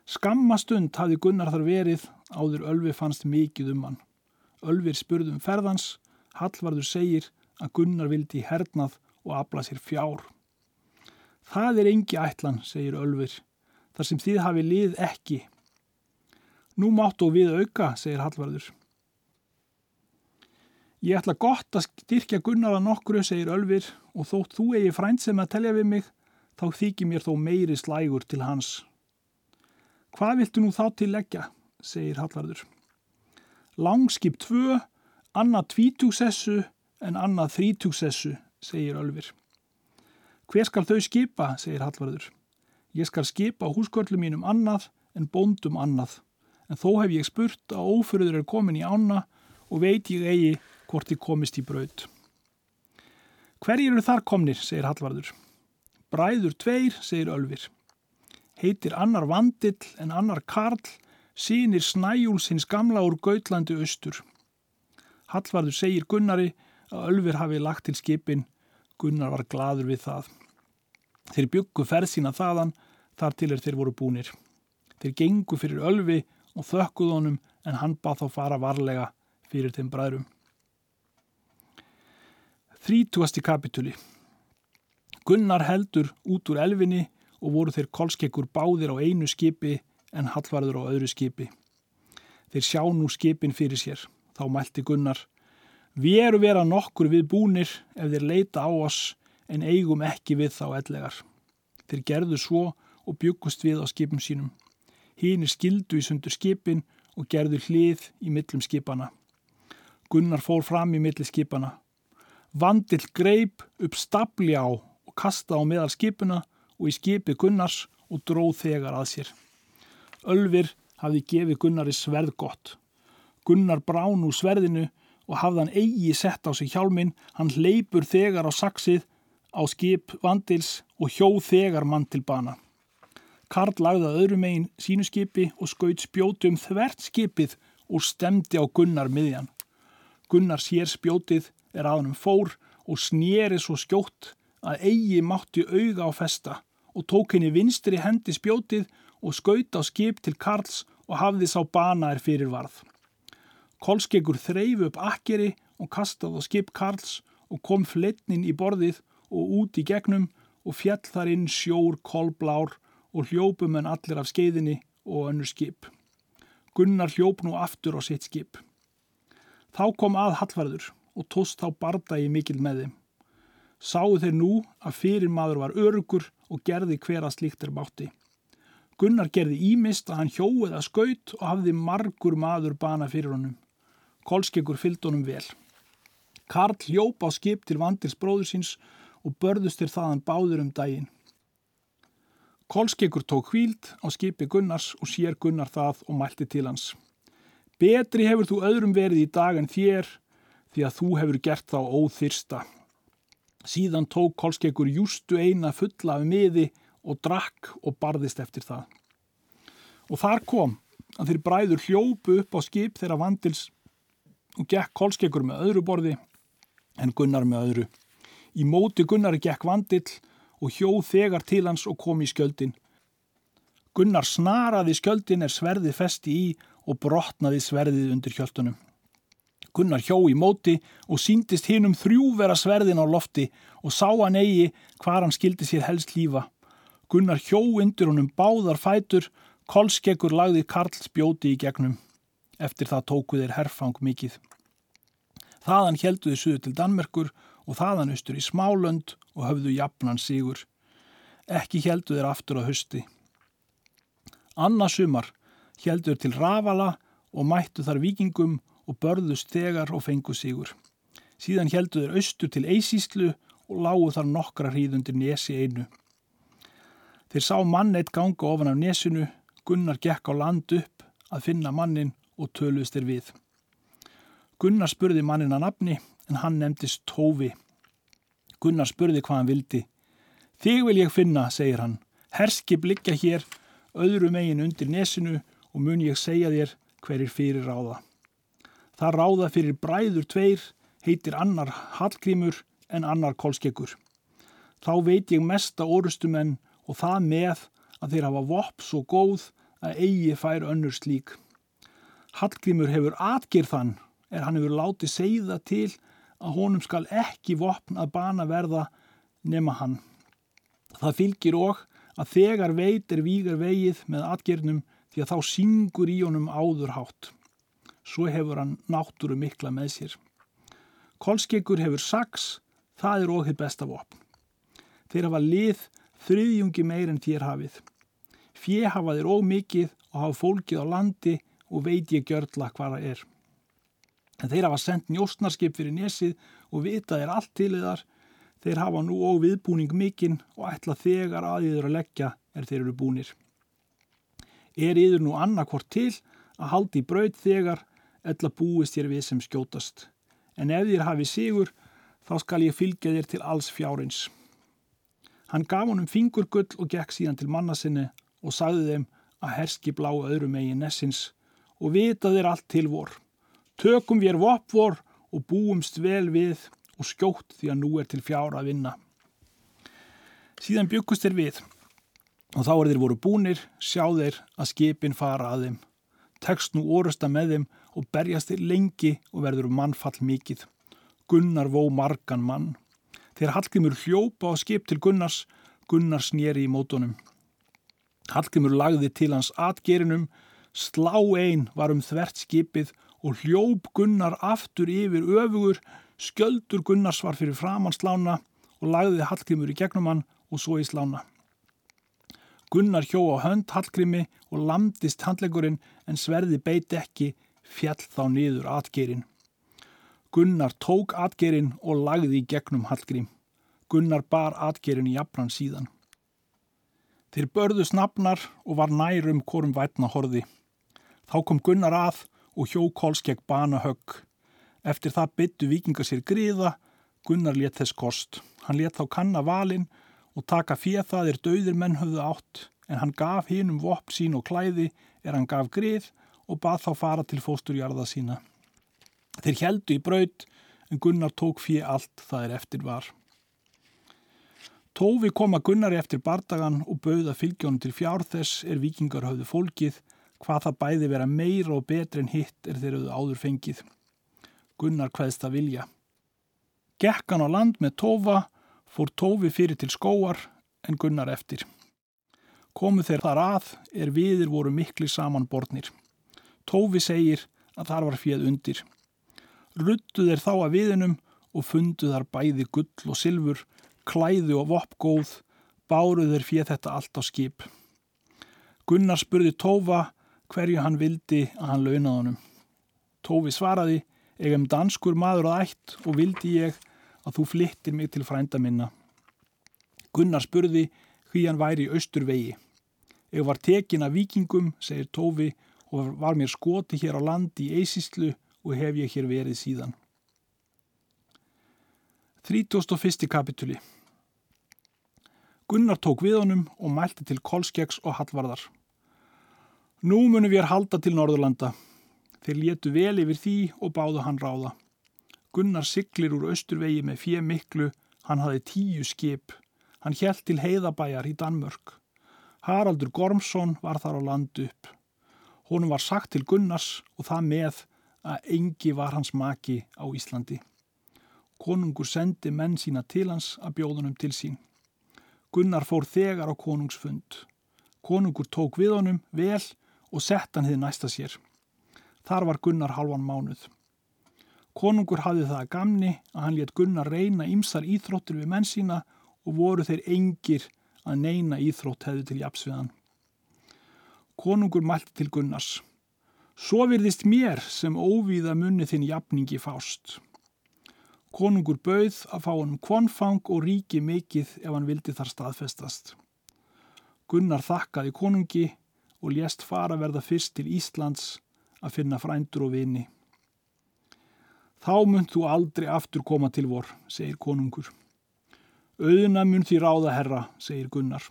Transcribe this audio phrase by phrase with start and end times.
[0.08, 3.98] Skamma stund hafi Gunnar þar verið, áður Ölvi fannst mikið um hann.
[4.64, 5.98] Ölvir spurðum ferðans,
[6.40, 7.30] Hallvarður segir
[7.62, 10.24] að Gunnar vildi í hernað og afla sér fjár.
[11.48, 13.34] Það er engi ætlan, segir Ölvir,
[13.96, 15.44] þar sem þið hafi lið ekki
[16.78, 18.68] Nú máttu við auka, segir Hallvarður.
[21.02, 25.24] Ég ætla gott að styrkja Gunnar að nokkru, segir Ölfir, og þótt þú eigi frænt
[25.24, 26.12] sem að telja við mig,
[26.58, 28.70] þá þykir mér þó meiri slægur til hans.
[30.18, 31.48] Hvað viltu nú þá til leggja,
[31.82, 32.62] segir Hallvarður.
[33.82, 34.78] Langskip 2,
[35.38, 36.62] annað tvítúksessu
[37.06, 39.32] en annað þrítúksessu, segir Ölfir.
[40.48, 42.30] Hver skal þau skipa, segir Hallvarður.
[42.98, 46.20] Ég skal skipa húskörlum mínum annað en bóndum annað
[46.68, 49.24] en þó hef ég spurt að ófyrður er komin í ána
[49.72, 50.54] og veit ég eigi
[50.88, 52.06] hvort þið komist í braud.
[53.64, 55.32] Hverjir eru þar komnir, segir Hallvarður.
[56.14, 57.68] Bræður tveir, segir Ölfir.
[58.58, 60.82] Heitir annar Vandill en annar Karl,
[61.38, 64.22] sínir Snæjúls hins gamla úr Gautlandi austur.
[65.34, 66.54] Hallvarður segir Gunnari
[66.92, 68.46] að Ölfir hafi lagt til skipin,
[68.98, 70.30] Gunnar var gladur við það.
[71.36, 72.72] Þeir byggu ferð sína þaðan,
[73.20, 74.32] þar til er þeir voru búnir.
[74.98, 76.22] Þeir gengu fyrir Ölfi
[76.56, 79.12] og þökkuð honum en hann bað þá fara varlega
[79.52, 80.26] fyrir þeim bræðrum.
[82.88, 83.94] Þrítúasti kapituli
[85.28, 87.04] Gunnar heldur út úr elfinni
[87.44, 89.76] og voru þeir kolskekkur báðir á einu skipi
[90.16, 91.50] en hallvarður á öðru skipi.
[92.48, 94.06] Þeir sjá nú skipin fyrir sér.
[94.38, 95.26] Þá mælti Gunnar
[95.98, 99.16] Við eru vera nokkur við búnir ef þeir leita á oss
[99.50, 101.16] en eigum ekki við þá ellegar.
[101.90, 102.62] Þeir gerðu svo
[103.08, 104.52] og byggust við á skipum sínum.
[105.18, 106.84] Hínir skildu í sundur skipin
[107.18, 109.10] og gerðu hlið í millum skipana.
[110.14, 111.74] Gunnar fór fram í milli skipana.
[112.54, 116.44] Vandill greip upp stabli á og kasta á meðal skipuna
[116.78, 119.34] og í skipi Gunnars og dróð þegar að sér.
[120.30, 122.78] Ölfir hafði gefið Gunnari sverð gott.
[123.48, 124.88] Gunnar brán úr sverðinu
[125.28, 129.04] og hafði hann eigi sett á sig hjálmin, hann leipur þegar á saksið
[129.56, 132.58] á skip vandils og hjóð þegar mann til bana.
[133.48, 137.56] Karl lagði að öðru megin sínu skipi og skaut spjóti um þvert skipið
[137.88, 139.48] og stemdi á Gunnar miðjan.
[140.28, 144.34] Gunnar sér spjótið er að hann fór og snýri svo skjótt
[144.68, 146.60] að eigi mátti auga á festa
[146.98, 148.88] og tók henni vinstri hendi spjótið
[149.24, 152.84] og skaut á skip til Karls og hafði sá banaðir fyrir varð.
[153.84, 157.22] Kolskeggur þreyf upp akkeri og kastað á skip Karls
[157.54, 160.28] og kom fletnin í borðið og út í gegnum
[160.68, 162.76] og fjall þar inn sjór kolblár
[163.14, 165.88] og hljópum en allir af skeiðinni og önnur skip.
[166.76, 168.58] Gunnar hljóp nú aftur á sitt skip.
[169.74, 172.94] Þá kom að Hallvarður og tóst þá bardagi mikil með þeim.
[173.80, 178.10] Sáu þeir nú að fyrir maður var örugur og gerði hver að slíkt er bátti.
[178.98, 183.58] Gunnar gerði ímist að hann hjóið að skaut og hafði margur maður bana fyrir honum.
[184.28, 185.44] Kolskeggur fylgd honum vel.
[186.52, 188.74] Karl hljóp á skip til vandils bróður síns
[189.24, 191.08] og börðust til þaðan báður um daginn.
[192.68, 196.92] Kolskeggur tók hvíld á skipi Gunnars og sér Gunnar það og mælti til hans.
[197.80, 200.10] Betri hefur þú öðrum verið í dag en þér
[200.76, 202.60] því að þú hefur gert þá óþyrsta.
[203.64, 206.68] Síðan tók Kolskeggur jústu eina fulla af miði
[207.08, 208.84] og drakk og barðist eftir það.
[210.12, 210.76] Og þar kom
[211.16, 213.68] að þeir bræður hljópu upp á skip þeirra vandils
[214.58, 216.16] og gekk Kolskeggur með öðru borði
[216.98, 217.86] en Gunnar með öðru.
[218.58, 220.08] Í móti Gunnar gekk vandill
[220.62, 222.74] og hjóð þegar til hans og kom í skjöldin.
[223.98, 226.48] Gunnar snaraði skjöldin er sverði festi í
[226.88, 228.76] og brotnaði sverðið undir kjöldunum.
[229.78, 233.48] Gunnar hjó í móti og síndist hinn um þrjú vera sverðin á lofti
[233.84, 234.72] og sá hann eigi
[235.04, 236.48] hvar hann skildi sér helst lífa.
[237.10, 239.30] Gunnar hjó undir honum báðar fætur,
[239.70, 241.98] kolskeggur lagði Karl spjóti í gegnum.
[242.58, 244.38] Eftir það tóku þeir herfang mikið.
[245.68, 247.30] Þaðan helduði suðu til Danmerkur
[247.68, 250.64] og þaðan austur í Smálönd og höfðu jafnan sigur.
[251.48, 253.04] Ekki helduði þeir aftur á hösti.
[254.58, 255.30] Anna sumar
[255.84, 256.96] helduður til Ravala
[257.36, 260.72] og mættu þar vikingum og börðust þegar og fengu sigur.
[261.38, 263.34] Síðan helduður austur til Eisíslu
[263.68, 265.86] og lágu þar nokkra hríðundir nesi einu.
[267.28, 269.28] Þeir sá mann eitt ganga ofan af nesinu,
[269.68, 273.32] Gunnar gekk á land upp að finna mannin og töluðist er við.
[274.62, 277.52] Gunnar spurði mannin að nafni en hann nefndist Tófi.
[278.62, 279.84] Gunnar spurði hvað hann vildi.
[280.58, 282.00] Þig vil ég finna, segir hann.
[282.34, 283.46] Herski blikja hér,
[283.94, 285.40] öðru megin undir nesinu
[285.74, 286.74] og mun ég segja þér
[287.06, 288.00] hverjir fyrir ráða.
[288.98, 290.62] Það ráða fyrir bræður tveir,
[291.06, 293.94] heitir annar Hallgrímur en annar Kolskeggur.
[294.82, 296.58] Þá veit ég mesta orustumenn
[296.90, 297.68] og það með
[298.02, 299.50] að þeir hafa vopp svo góð
[299.86, 301.36] að eigi fær önnur slík.
[302.36, 303.94] Hallgrímur hefur atgerð þann
[304.34, 305.88] er hann hefur látið segða til
[306.44, 308.88] að honum skal ekki vopn að bana verða
[309.48, 309.98] nema hann.
[311.00, 311.82] Það fylgir og
[312.18, 317.32] að þegar veit er vígar vegið með atgerðnum því að þá syngur í honum áðurhátt.
[318.08, 320.16] Svo hefur hann náttúru mikla með sér.
[321.18, 322.60] Kolskeggur hefur saks,
[323.00, 324.20] það er og þitt besta vopn.
[325.10, 325.84] Þeir hafa lið
[326.28, 327.82] þriðjungi meir en þér hafið.
[328.58, 331.36] Fjö hafa þeir ómikið og hafa fólkið á landi
[331.72, 333.24] og veit ég gjörla hvað það er.
[334.38, 336.36] En þeir hafa sendt njóstnarskip fyrir nesið
[336.72, 338.04] og vita þeir allt til þar.
[338.62, 342.70] Þeir hafa nú og viðbúning mikinn og ætla þegar að þið eru að leggja er
[342.70, 343.32] þeir eru búnir.
[344.78, 346.12] Er yður nú annarkvort til
[346.58, 347.84] að haldi braut þegar
[348.28, 350.08] eðla búist þér við sem skjótast.
[350.58, 351.74] En ef þér hafi sigur
[352.28, 354.28] þá skal ég fylgja þér til alls fjárins.
[355.48, 358.10] Hann gaf honum fingurgull og gekk síðan til manna sinni
[358.44, 359.06] og sagði þeim
[359.46, 361.30] að herski blá öðrum megin nessins
[361.82, 363.12] og vita þér allt til vor.
[363.78, 364.98] Tökum við vopp vor
[365.34, 368.94] og búumst vel við og skjótt því að nú er til fjára að vinna.
[370.58, 371.60] Síðan byggust þeir við
[372.56, 375.78] og þá er þeir voru búnir, sjá þeir að skipin fara að þeim.
[376.42, 377.68] Tekst nú orusta með þeim
[377.98, 380.64] og berjast þeir lengi og verður mannfall mikið.
[381.30, 382.68] Gunnar vó margan mann.
[383.38, 385.46] Þeir Hallgrimur hljópa á skip til Gunnars,
[385.90, 387.14] Gunnar snýri í mótonum.
[388.34, 390.28] Hallgrimur lagði til hans atgerinum
[390.78, 392.92] Slá einn var um þvert skipið
[393.26, 395.80] og hljóp Gunnar aftur yfir öfugur,
[396.22, 398.36] sköldur Gunnars var fyrir framann slána
[398.78, 400.22] og lagði Hallgrimur í gegnum hann
[400.54, 401.24] og svo í slána.
[402.70, 407.32] Gunnar hjó á hönd Hallgrími og lamdist handlegurinn en sverði beiti ekki
[407.64, 409.24] fjall þá niður atgerinn.
[410.36, 413.30] Gunnar tók atgerinn og lagði í gegnum Hallgrím.
[413.90, 415.88] Gunnar bar atgerinn í jafnan síðan.
[417.34, 420.44] Þeir börðu snabnar og var nærum korum vætna horði.
[421.28, 422.24] Þá kom Gunnar að
[422.58, 424.22] og hjó kolskegg bana högg.
[424.88, 426.78] Eftir það byttu vikingar sér griða,
[427.28, 428.40] Gunnar let þess kost.
[428.64, 429.88] Hann let þá kanna valin
[430.38, 434.14] og taka fjöð það er dauðir menn höfðu átt en hann gaf hinn um vopp
[434.16, 434.88] sín og klæði
[435.28, 436.08] er hann gaf grið
[436.48, 438.40] og bað þá fara til fósturjarða sína.
[439.44, 440.48] Þeir heldu í braud
[440.88, 443.10] en Gunnar tók fjöð allt það er eftir var.
[444.98, 450.00] Tófi koma Gunnari eftir bardagan og bauða fylgjónum til fjár þess er vikingar höfðu fólkið
[450.44, 453.82] hvað það bæði vera meira og betri en hitt er þeir höfðu áður fengið.
[454.78, 455.88] Gunnar hvaðst að vilja.
[457.02, 458.38] Gekkan á land með Tófa
[458.90, 460.40] fór Tófi fyrir til skóar
[460.88, 461.66] en Gunnar eftir.
[462.78, 465.90] Komu þeir þar að er viðir voru mikli saman borðnir.
[466.70, 468.84] Tófi segir að þar var fjöð undir.
[469.78, 471.16] Ruttu þeir þá að viðinum
[471.58, 473.64] og fundu þar bæði gull og silfur,
[474.06, 475.32] klæðu og voppgóð,
[475.90, 477.66] báruð þeir fjöð þetta allt á skip.
[478.88, 480.08] Gunnar spurði Tófa
[480.54, 482.38] hverju hann vildi að hann launaði honum.
[483.26, 484.02] Tófi svaraði,
[484.40, 486.78] eigum danskur maður að ætt og vildi ég
[487.28, 488.90] að þú flittir mig til frænda minna.
[490.16, 490.88] Gunnar spurði
[491.32, 492.56] hví hann væri í austurvegi.
[493.36, 495.52] Ég var tekin af vikingum, segir Tófi,
[495.92, 499.94] og var mér skoti hér á landi í Eisíslu og hef ég hér verið síðan.
[502.48, 503.28] 31.
[503.28, 503.76] kapituli
[505.68, 508.62] Gunnar tók við honum og mælti til Kolskeks og Hallvarðar.
[510.06, 511.72] Nú munum við halda til Norðurlanda.
[512.46, 514.76] Þeir létu vel yfir því og báðu hann ráða.
[515.50, 517.88] Gunnar siglir úr austurvegi með fjö miklu,
[518.30, 519.56] hann hafi tíu skip.
[520.06, 521.96] Hann hjælt til heiðabæjar í Danmörk.
[522.62, 524.92] Haraldur Gormsson var þar á landu upp.
[525.72, 527.82] Honum var sagt til Gunnars og það með
[528.22, 530.60] að engi var hans maki á Íslandi.
[531.58, 534.62] Konungur sendi menn sína til hans að bjóðunum til sín.
[535.50, 537.48] Gunnar fór þegar á konungsfund.
[538.06, 539.58] Konungur tók við honum vel
[540.12, 541.34] og sett hann þið næsta sér.
[542.28, 543.68] Þar var Gunnar halvan mánuð.
[544.78, 549.02] Konungur hafði það að gamni að hann létt Gunnar reyna ímsar íþróttur við menn sína
[549.48, 550.68] og voru þeir engir
[551.08, 552.92] að neina íþrótt hefði til japsviðan.
[554.38, 555.80] Konungur mælti til Gunnars.
[556.58, 560.20] Svo virðist mér sem óvíða munni þinn jafningi fást.
[561.34, 566.16] Konungur bauð að fá honum konfang og ríki mikið ef hann vildi þar staðfestast.
[567.30, 568.66] Gunnar þakkaði konungi
[569.22, 571.38] og lést fara verða fyrst til Íslands
[571.82, 573.08] að finna frændur og vini.
[574.84, 577.90] Þá mun þú aldrei aftur koma til vor, segir konungur.
[579.02, 581.24] Auðuna mun því ráða herra, segir Gunnar.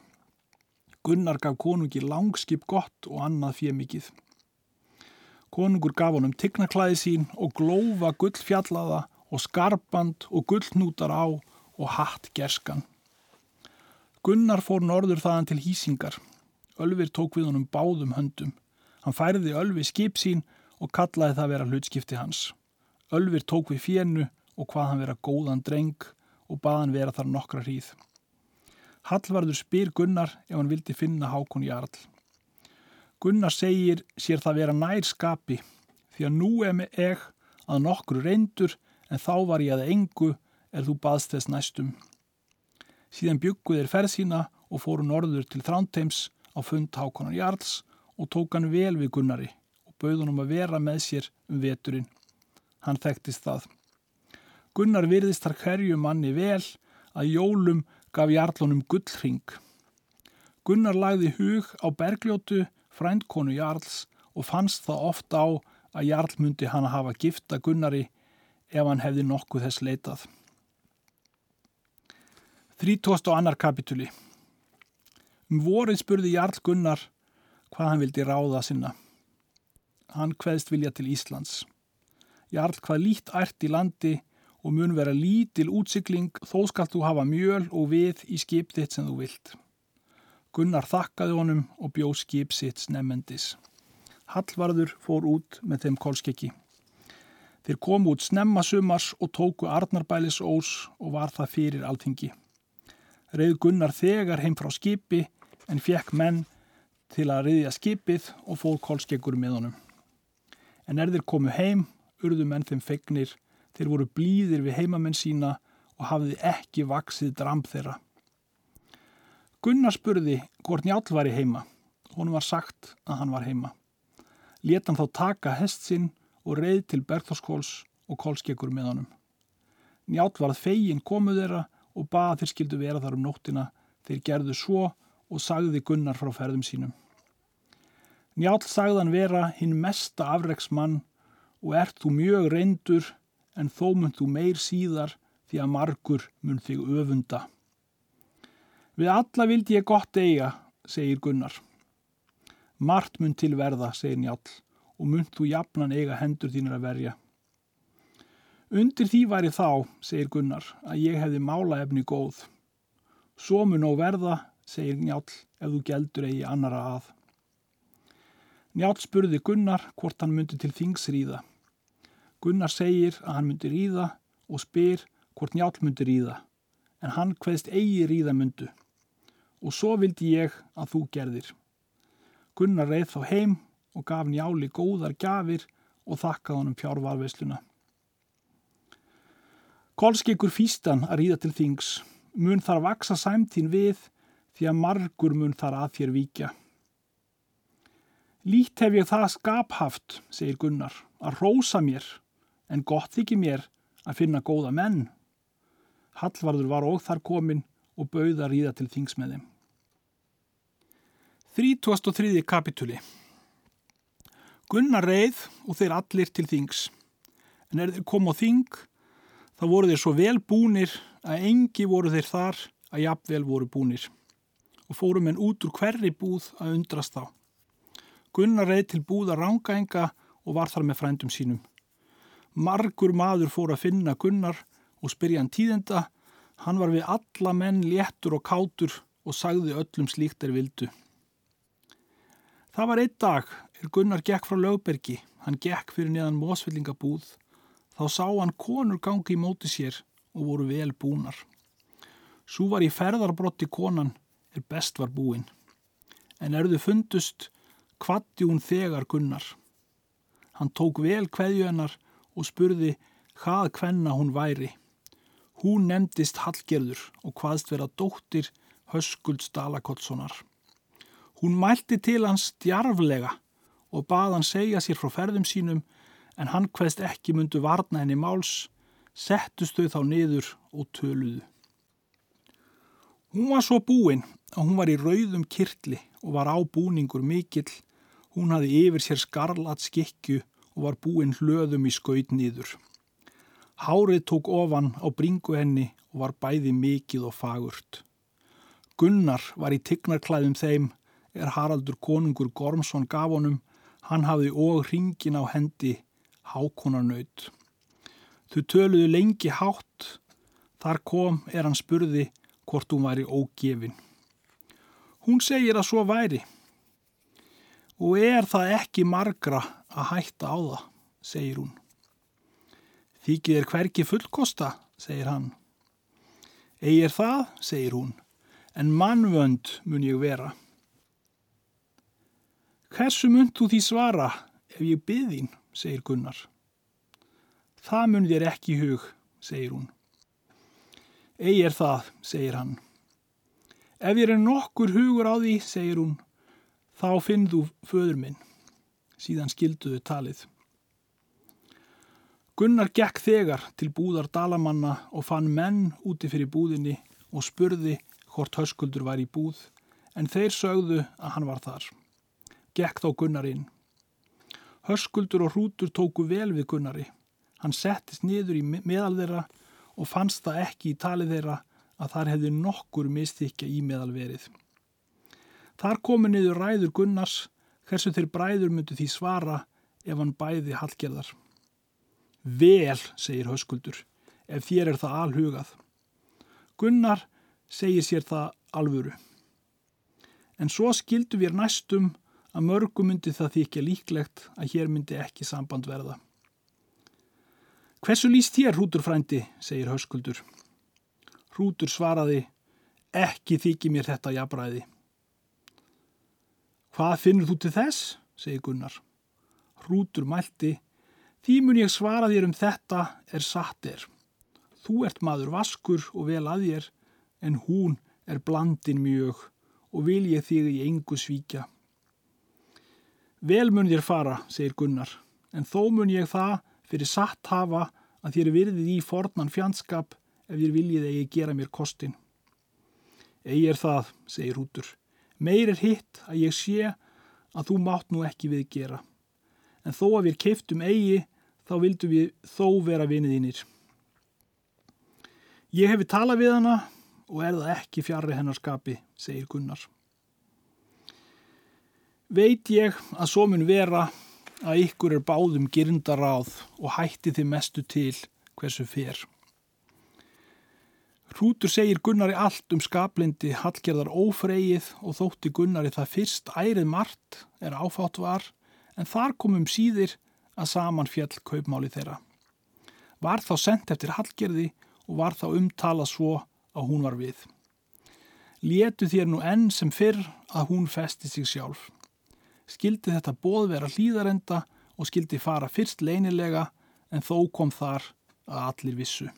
[1.06, 4.10] Gunnar gaf konungi langskip gott og annað fjemikið.
[5.54, 12.30] Konungur gaf honum tignaklæði sín og glófa gullfjallaða og skarband og gullnútar á og hatt
[12.34, 12.82] gerskan.
[14.26, 16.18] Gunnar fór norður þaðan til hýsingar.
[16.82, 18.52] Ölfir tók við honum báðum höndum.
[19.04, 20.42] Hann færði Ölfi skip sín
[20.82, 22.50] og kallaði það vera hlutskipti hans.
[23.14, 26.08] Ölfir tók við fjennu og hvað hann vera góðan dreng
[26.50, 27.92] og bað hann vera þar nokkra hríð.
[29.06, 31.92] Hallvarður spyr Gunnar ef hann vildi finna Hákon Jarl.
[33.22, 35.60] Gunnar segir sér það vera nær skapi
[36.16, 37.22] því að nú er með eg
[37.66, 38.74] að nokkru reyndur
[39.10, 40.32] en þá var ég að engu
[40.74, 41.94] er þú baðst þess næstum.
[43.08, 47.82] Síðan bygguð er ferð sína og fóru norður til Þránteims á fund Hákonar Jarls
[48.16, 49.50] og tók hann vel við Gunnari
[49.86, 52.08] og bauð hann um að vera með sér um veturinn.
[52.80, 53.66] Hann þekktist það.
[54.76, 56.62] Gunnar virðist þar hverju manni vel
[57.16, 57.84] að jólum
[58.16, 59.44] gaf Jarlunum gullring.
[60.64, 62.64] Gunnar lagði hug á bergljótu
[62.96, 65.48] frændkonu Jarls og fannst það ofta á
[65.96, 68.06] að Jarl myndi hann að hafa gifta Gunnari
[68.68, 70.26] ef hann hefði nokkuð þess leitað.
[72.76, 73.32] 30.
[73.32, 74.10] annar kapituli
[75.46, 76.98] Um vorið spurði Jarl Gunnar
[77.70, 78.88] hvað hann vildi ráða sinna.
[80.10, 81.60] Hann hveðst vilja til Íslands.
[82.50, 84.14] Jarl hvað lít ært í landi
[84.66, 88.96] og mun vera lítil útsikling þó skalt þú hafa mjöl og við í skip þitt
[88.96, 89.52] sem þú vilt.
[90.50, 93.54] Gunnar þakkaði honum og bjó skip sitt snemmendis.
[94.34, 96.50] Hallvarður fór út með þeim kólskeki.
[97.66, 102.32] Þeir komu út snemma sumars og tóku Arnarbælis ós og var það fyrir alþingi.
[103.36, 105.26] Reið Gunnar þegar heim frá skipi
[105.70, 106.44] en fekk menn
[107.14, 109.76] til að riðja skipið og fór kólskekur með honum.
[110.86, 111.86] En er þeir komu heim
[112.24, 113.30] urðu menn þeim fegnir,
[113.76, 115.56] þeir voru blíðir við heimamenn sína
[115.96, 117.96] og hafði ekki vaksið dramb þeirra.
[119.64, 121.64] Gunnar spurði hvort njál var í heima.
[122.16, 123.72] Hún var sagt að hann var heima.
[124.62, 126.10] Let hann þá taka hest sinn
[126.46, 129.08] og reið til Bergþórskóls og kólskekkur með honum.
[130.06, 131.64] Njál varð fegin komuð þeirra
[131.96, 133.66] og bað þeir skildu vera þar um nóttina.
[134.06, 134.84] Þeir gerðu svo
[135.30, 136.94] og sagði Gunnar frá ferðum sínum.
[138.36, 141.00] Njál sagðan vera hinn mesta afreiksmann
[141.64, 143.12] og ert þú mjög reyndur
[143.56, 145.16] en þó mun þú meir síðar
[145.48, 147.46] því að margur mun þig öfunda.
[148.96, 150.52] Við alla vildi ég gott eiga,
[150.88, 151.54] segir Gunnar.
[152.78, 154.40] Mart mun til verða, segir Njál,
[155.00, 157.14] og mun þú jafnan eiga hendur þínir að verja.
[158.72, 162.42] Undir því væri þá, segir Gunnar, að ég hefði mála efni góð.
[163.36, 164.36] Svo mun á verða,
[164.66, 165.24] segir Njál,
[165.62, 167.10] ef þú geldur eigi annara að.
[168.76, 171.42] Njál spurði Gunnar hvort hann myndi til þings ríða.
[172.42, 174.08] Gunnar segir að hann myndi ríða
[174.50, 175.06] og spyr
[175.38, 176.40] hvort Njál myndi ríða,
[177.00, 178.68] en hann hveðst eigi ríða myndu
[179.66, 181.46] og svo vildi ég að þú gerðir.
[182.56, 183.54] Gunnar reið þá heim
[183.96, 185.64] og gaf njáli góðar gafir
[186.06, 187.58] og þakkaði honum fjárvarveisluna.
[189.96, 191.88] Kolskeikur fýstan að ríða til þings
[192.36, 193.96] mun þar vaksa sæmtín við
[194.56, 196.52] því að margur mun þar að þér víkja.
[198.46, 202.04] Lít hef ég það skaphaft, segir Gunnar, að rósa mér,
[202.70, 203.66] en gott þykir mér
[204.06, 205.08] að finna góða menn.
[206.20, 207.64] Hallvarður var og þar komin
[207.98, 209.44] og bauða ríða til þings með þeim.
[211.56, 212.42] 33.
[212.44, 213.00] kapitúli
[214.70, 216.88] Gunnar reið og þeir allir til þings.
[217.70, 218.66] En er þeir kom á þing,
[219.58, 220.92] þá voru þeir svo vel búnir
[221.26, 224.06] að engi voru þeir þar að jafnvel voru búnir.
[224.86, 227.26] Og fórum en út úr hverri búð að undrast þá.
[228.36, 230.10] Gunnar reið til búða rángaenga
[230.46, 231.62] og var þar með frændum sínum.
[232.54, 234.58] Margur maður fór að finna Gunnar
[235.02, 236.06] og spyrja hann tíðenda
[236.64, 238.94] Hann var við alla menn léttur og kátur
[239.26, 240.88] og sagði öllum slíkt er vildu.
[242.72, 245.18] Það var einn dag er Gunnar gekk frá lögbergi.
[245.44, 247.26] Hann gekk fyrir neðan mósvillingabúð.
[247.96, 250.00] Þá sá hann konur gangi í móti sér
[250.36, 251.36] og voru vel búnar.
[252.46, 254.14] Sú var í ferðarbrotti konan
[254.56, 255.44] er best var búin.
[256.40, 257.50] En erðu fundust
[258.02, 259.44] kvatti hún þegar Gunnar.
[260.56, 261.96] Hann tók vel kveðju hennar
[262.36, 262.96] og spurði
[263.40, 264.70] hvað kvenna hún væri.
[265.62, 268.50] Hún nefndist Hallgerður og hvaðst vera dóttir
[268.92, 270.32] Höskulds Dalakotssonar.
[271.40, 273.34] Hún mælti til hans djarflega
[273.92, 275.82] og bað hann segja sér frá ferðum sínum
[276.36, 278.68] en hann hvaðst ekki myndu varna henni máls,
[279.16, 281.44] settust þau þá niður og töluðu.
[283.32, 287.70] Hún var svo búinn að hún var í rauðum kirtli og var ábúningur mikill.
[288.36, 290.42] Hún hafi yfir sér skarlat skikju
[290.76, 292.76] og var búinn hlöðum í skaut nýður.
[293.80, 298.02] Hárið tók ofan á bringu henni og var bæði mikið og fagurt.
[298.96, 300.90] Gunnar var í tignarklæðum þeim
[301.36, 303.60] er Haraldur konungur Gormsson gaf honum,
[304.08, 305.98] hann hafði og ringin á hendi
[306.54, 307.50] hákonarnaut.
[308.48, 310.20] Þau töluðu lengi hátt,
[310.80, 312.30] þar kom er hann spurði
[312.64, 313.96] hvort hún væri ógefin.
[315.26, 316.38] Hún segir að svo væri
[317.96, 320.82] og er það ekki margra að hætta á það,
[321.24, 321.72] segir hún.
[323.26, 325.48] Þykir er hverki fullkosta, segir hann.
[326.78, 328.12] Egir það, segir hún,
[328.76, 330.52] en mannvönd mun ég vera.
[332.92, 334.30] Hversu mun þú því svara
[334.70, 336.36] ef ég byðin, segir Gunnar.
[337.82, 339.02] Það mun þér ekki hug,
[339.40, 339.88] segir hún.
[341.36, 342.76] Egir það, segir hann.
[343.96, 346.18] Ef ég er nokkur hugur á því, segir hún,
[347.00, 348.36] þá finn þú föður minn.
[349.16, 350.42] Síðan skilduðu talið.
[352.56, 356.98] Gunnar gekk þegar til búðar dalamanna og fann menn úti fyrir búðinni
[357.32, 357.96] og spurði
[358.34, 359.62] hvort höskuldur var í búð
[360.16, 361.88] en þeir sögðu að hann var þar.
[362.76, 363.64] Gekk þá Gunnar inn.
[364.88, 367.06] Höskuldur og hrútur tóku vel við Gunnari.
[367.64, 369.46] Hann settist niður í meðal þeirra
[369.96, 371.56] og fannst það ekki í talið þeirra
[371.96, 374.48] að þar hefði nokkur mistikja í meðalverið.
[375.76, 377.46] Þar komu niður ræður Gunnars
[377.88, 379.62] hversu þeir bræður myndu því svara
[380.04, 381.30] ef hann bæði hallgerðar.
[382.46, 383.98] Vel, segir höskuldur,
[384.46, 385.72] ef þér er það alhugað.
[386.78, 387.24] Gunnar
[387.72, 389.14] segir sér það alvöru.
[390.60, 392.12] En svo skildu við næstum
[392.56, 396.16] að mörgu myndi það ekki líklegt að hér myndi ekki samband verða.
[398.04, 400.38] Hversu líst þér, Hrútur frændi, segir höskuldur.
[401.56, 402.42] Hrútur svaraði,
[403.16, 404.82] ekki þykir mér þetta jafnræði.
[406.96, 409.00] Hvað finnur þú til þess, segir Gunnar.
[409.84, 410.76] Hrútur mælti,
[411.46, 414.00] Því mun ég svara þér um þetta er satt er.
[414.82, 416.88] Þú ert maður vaskur og vel að þér
[417.46, 417.92] en hún
[418.26, 419.44] er blandin mjög
[419.94, 421.62] og vil ég þig í engu svíkja.
[423.46, 425.12] Vel mun þér fara, segir Gunnar,
[425.54, 426.58] en þó mun ég það
[426.90, 427.92] fyrir satt hafa
[428.26, 432.14] að þér virðið í fornan fjandskap ef þér viljið eigi gera mér kostin.
[433.46, 434.88] Egi er það, segir Rútur,
[435.38, 436.90] meir er hitt að ég sé
[437.56, 439.00] að þú mátt nú ekki við gera,
[439.86, 441.24] en þó að við keiftum eigi
[441.66, 443.62] þá vildum við þó vera viniðínir.
[445.76, 446.76] Ég hefi talað við hana
[447.26, 449.80] og er það ekki fjarrri hennar skapi, segir Gunnar.
[452.26, 454.06] Veit ég að svo mun vera
[454.66, 458.14] að ykkur er báðum girndaráð og hætti þið mestu til
[458.58, 459.18] hversu fer.
[461.36, 467.42] Hrútur segir Gunnari allt um skaplindi hallgerðar ófreyið og þótti Gunnari það fyrst ærið margt
[467.60, 468.46] er áfátt var
[468.96, 470.14] en þar komum síðir
[470.56, 472.16] að saman fjall kaupmáli þeirra.
[473.20, 474.70] Var þá sendt eftir hallgerði
[475.04, 476.32] og var þá umtalað svo
[476.72, 477.36] að hún var við.
[478.64, 480.22] Létu þér nú enn sem fyrr
[480.56, 481.90] að hún festi sig sjálf.
[482.64, 484.64] Skildi þetta bóð vera hlýðarenda
[484.96, 486.70] og skildi fara fyrst leinilega
[487.12, 488.14] en þó kom þar
[488.48, 489.28] að allir vissu.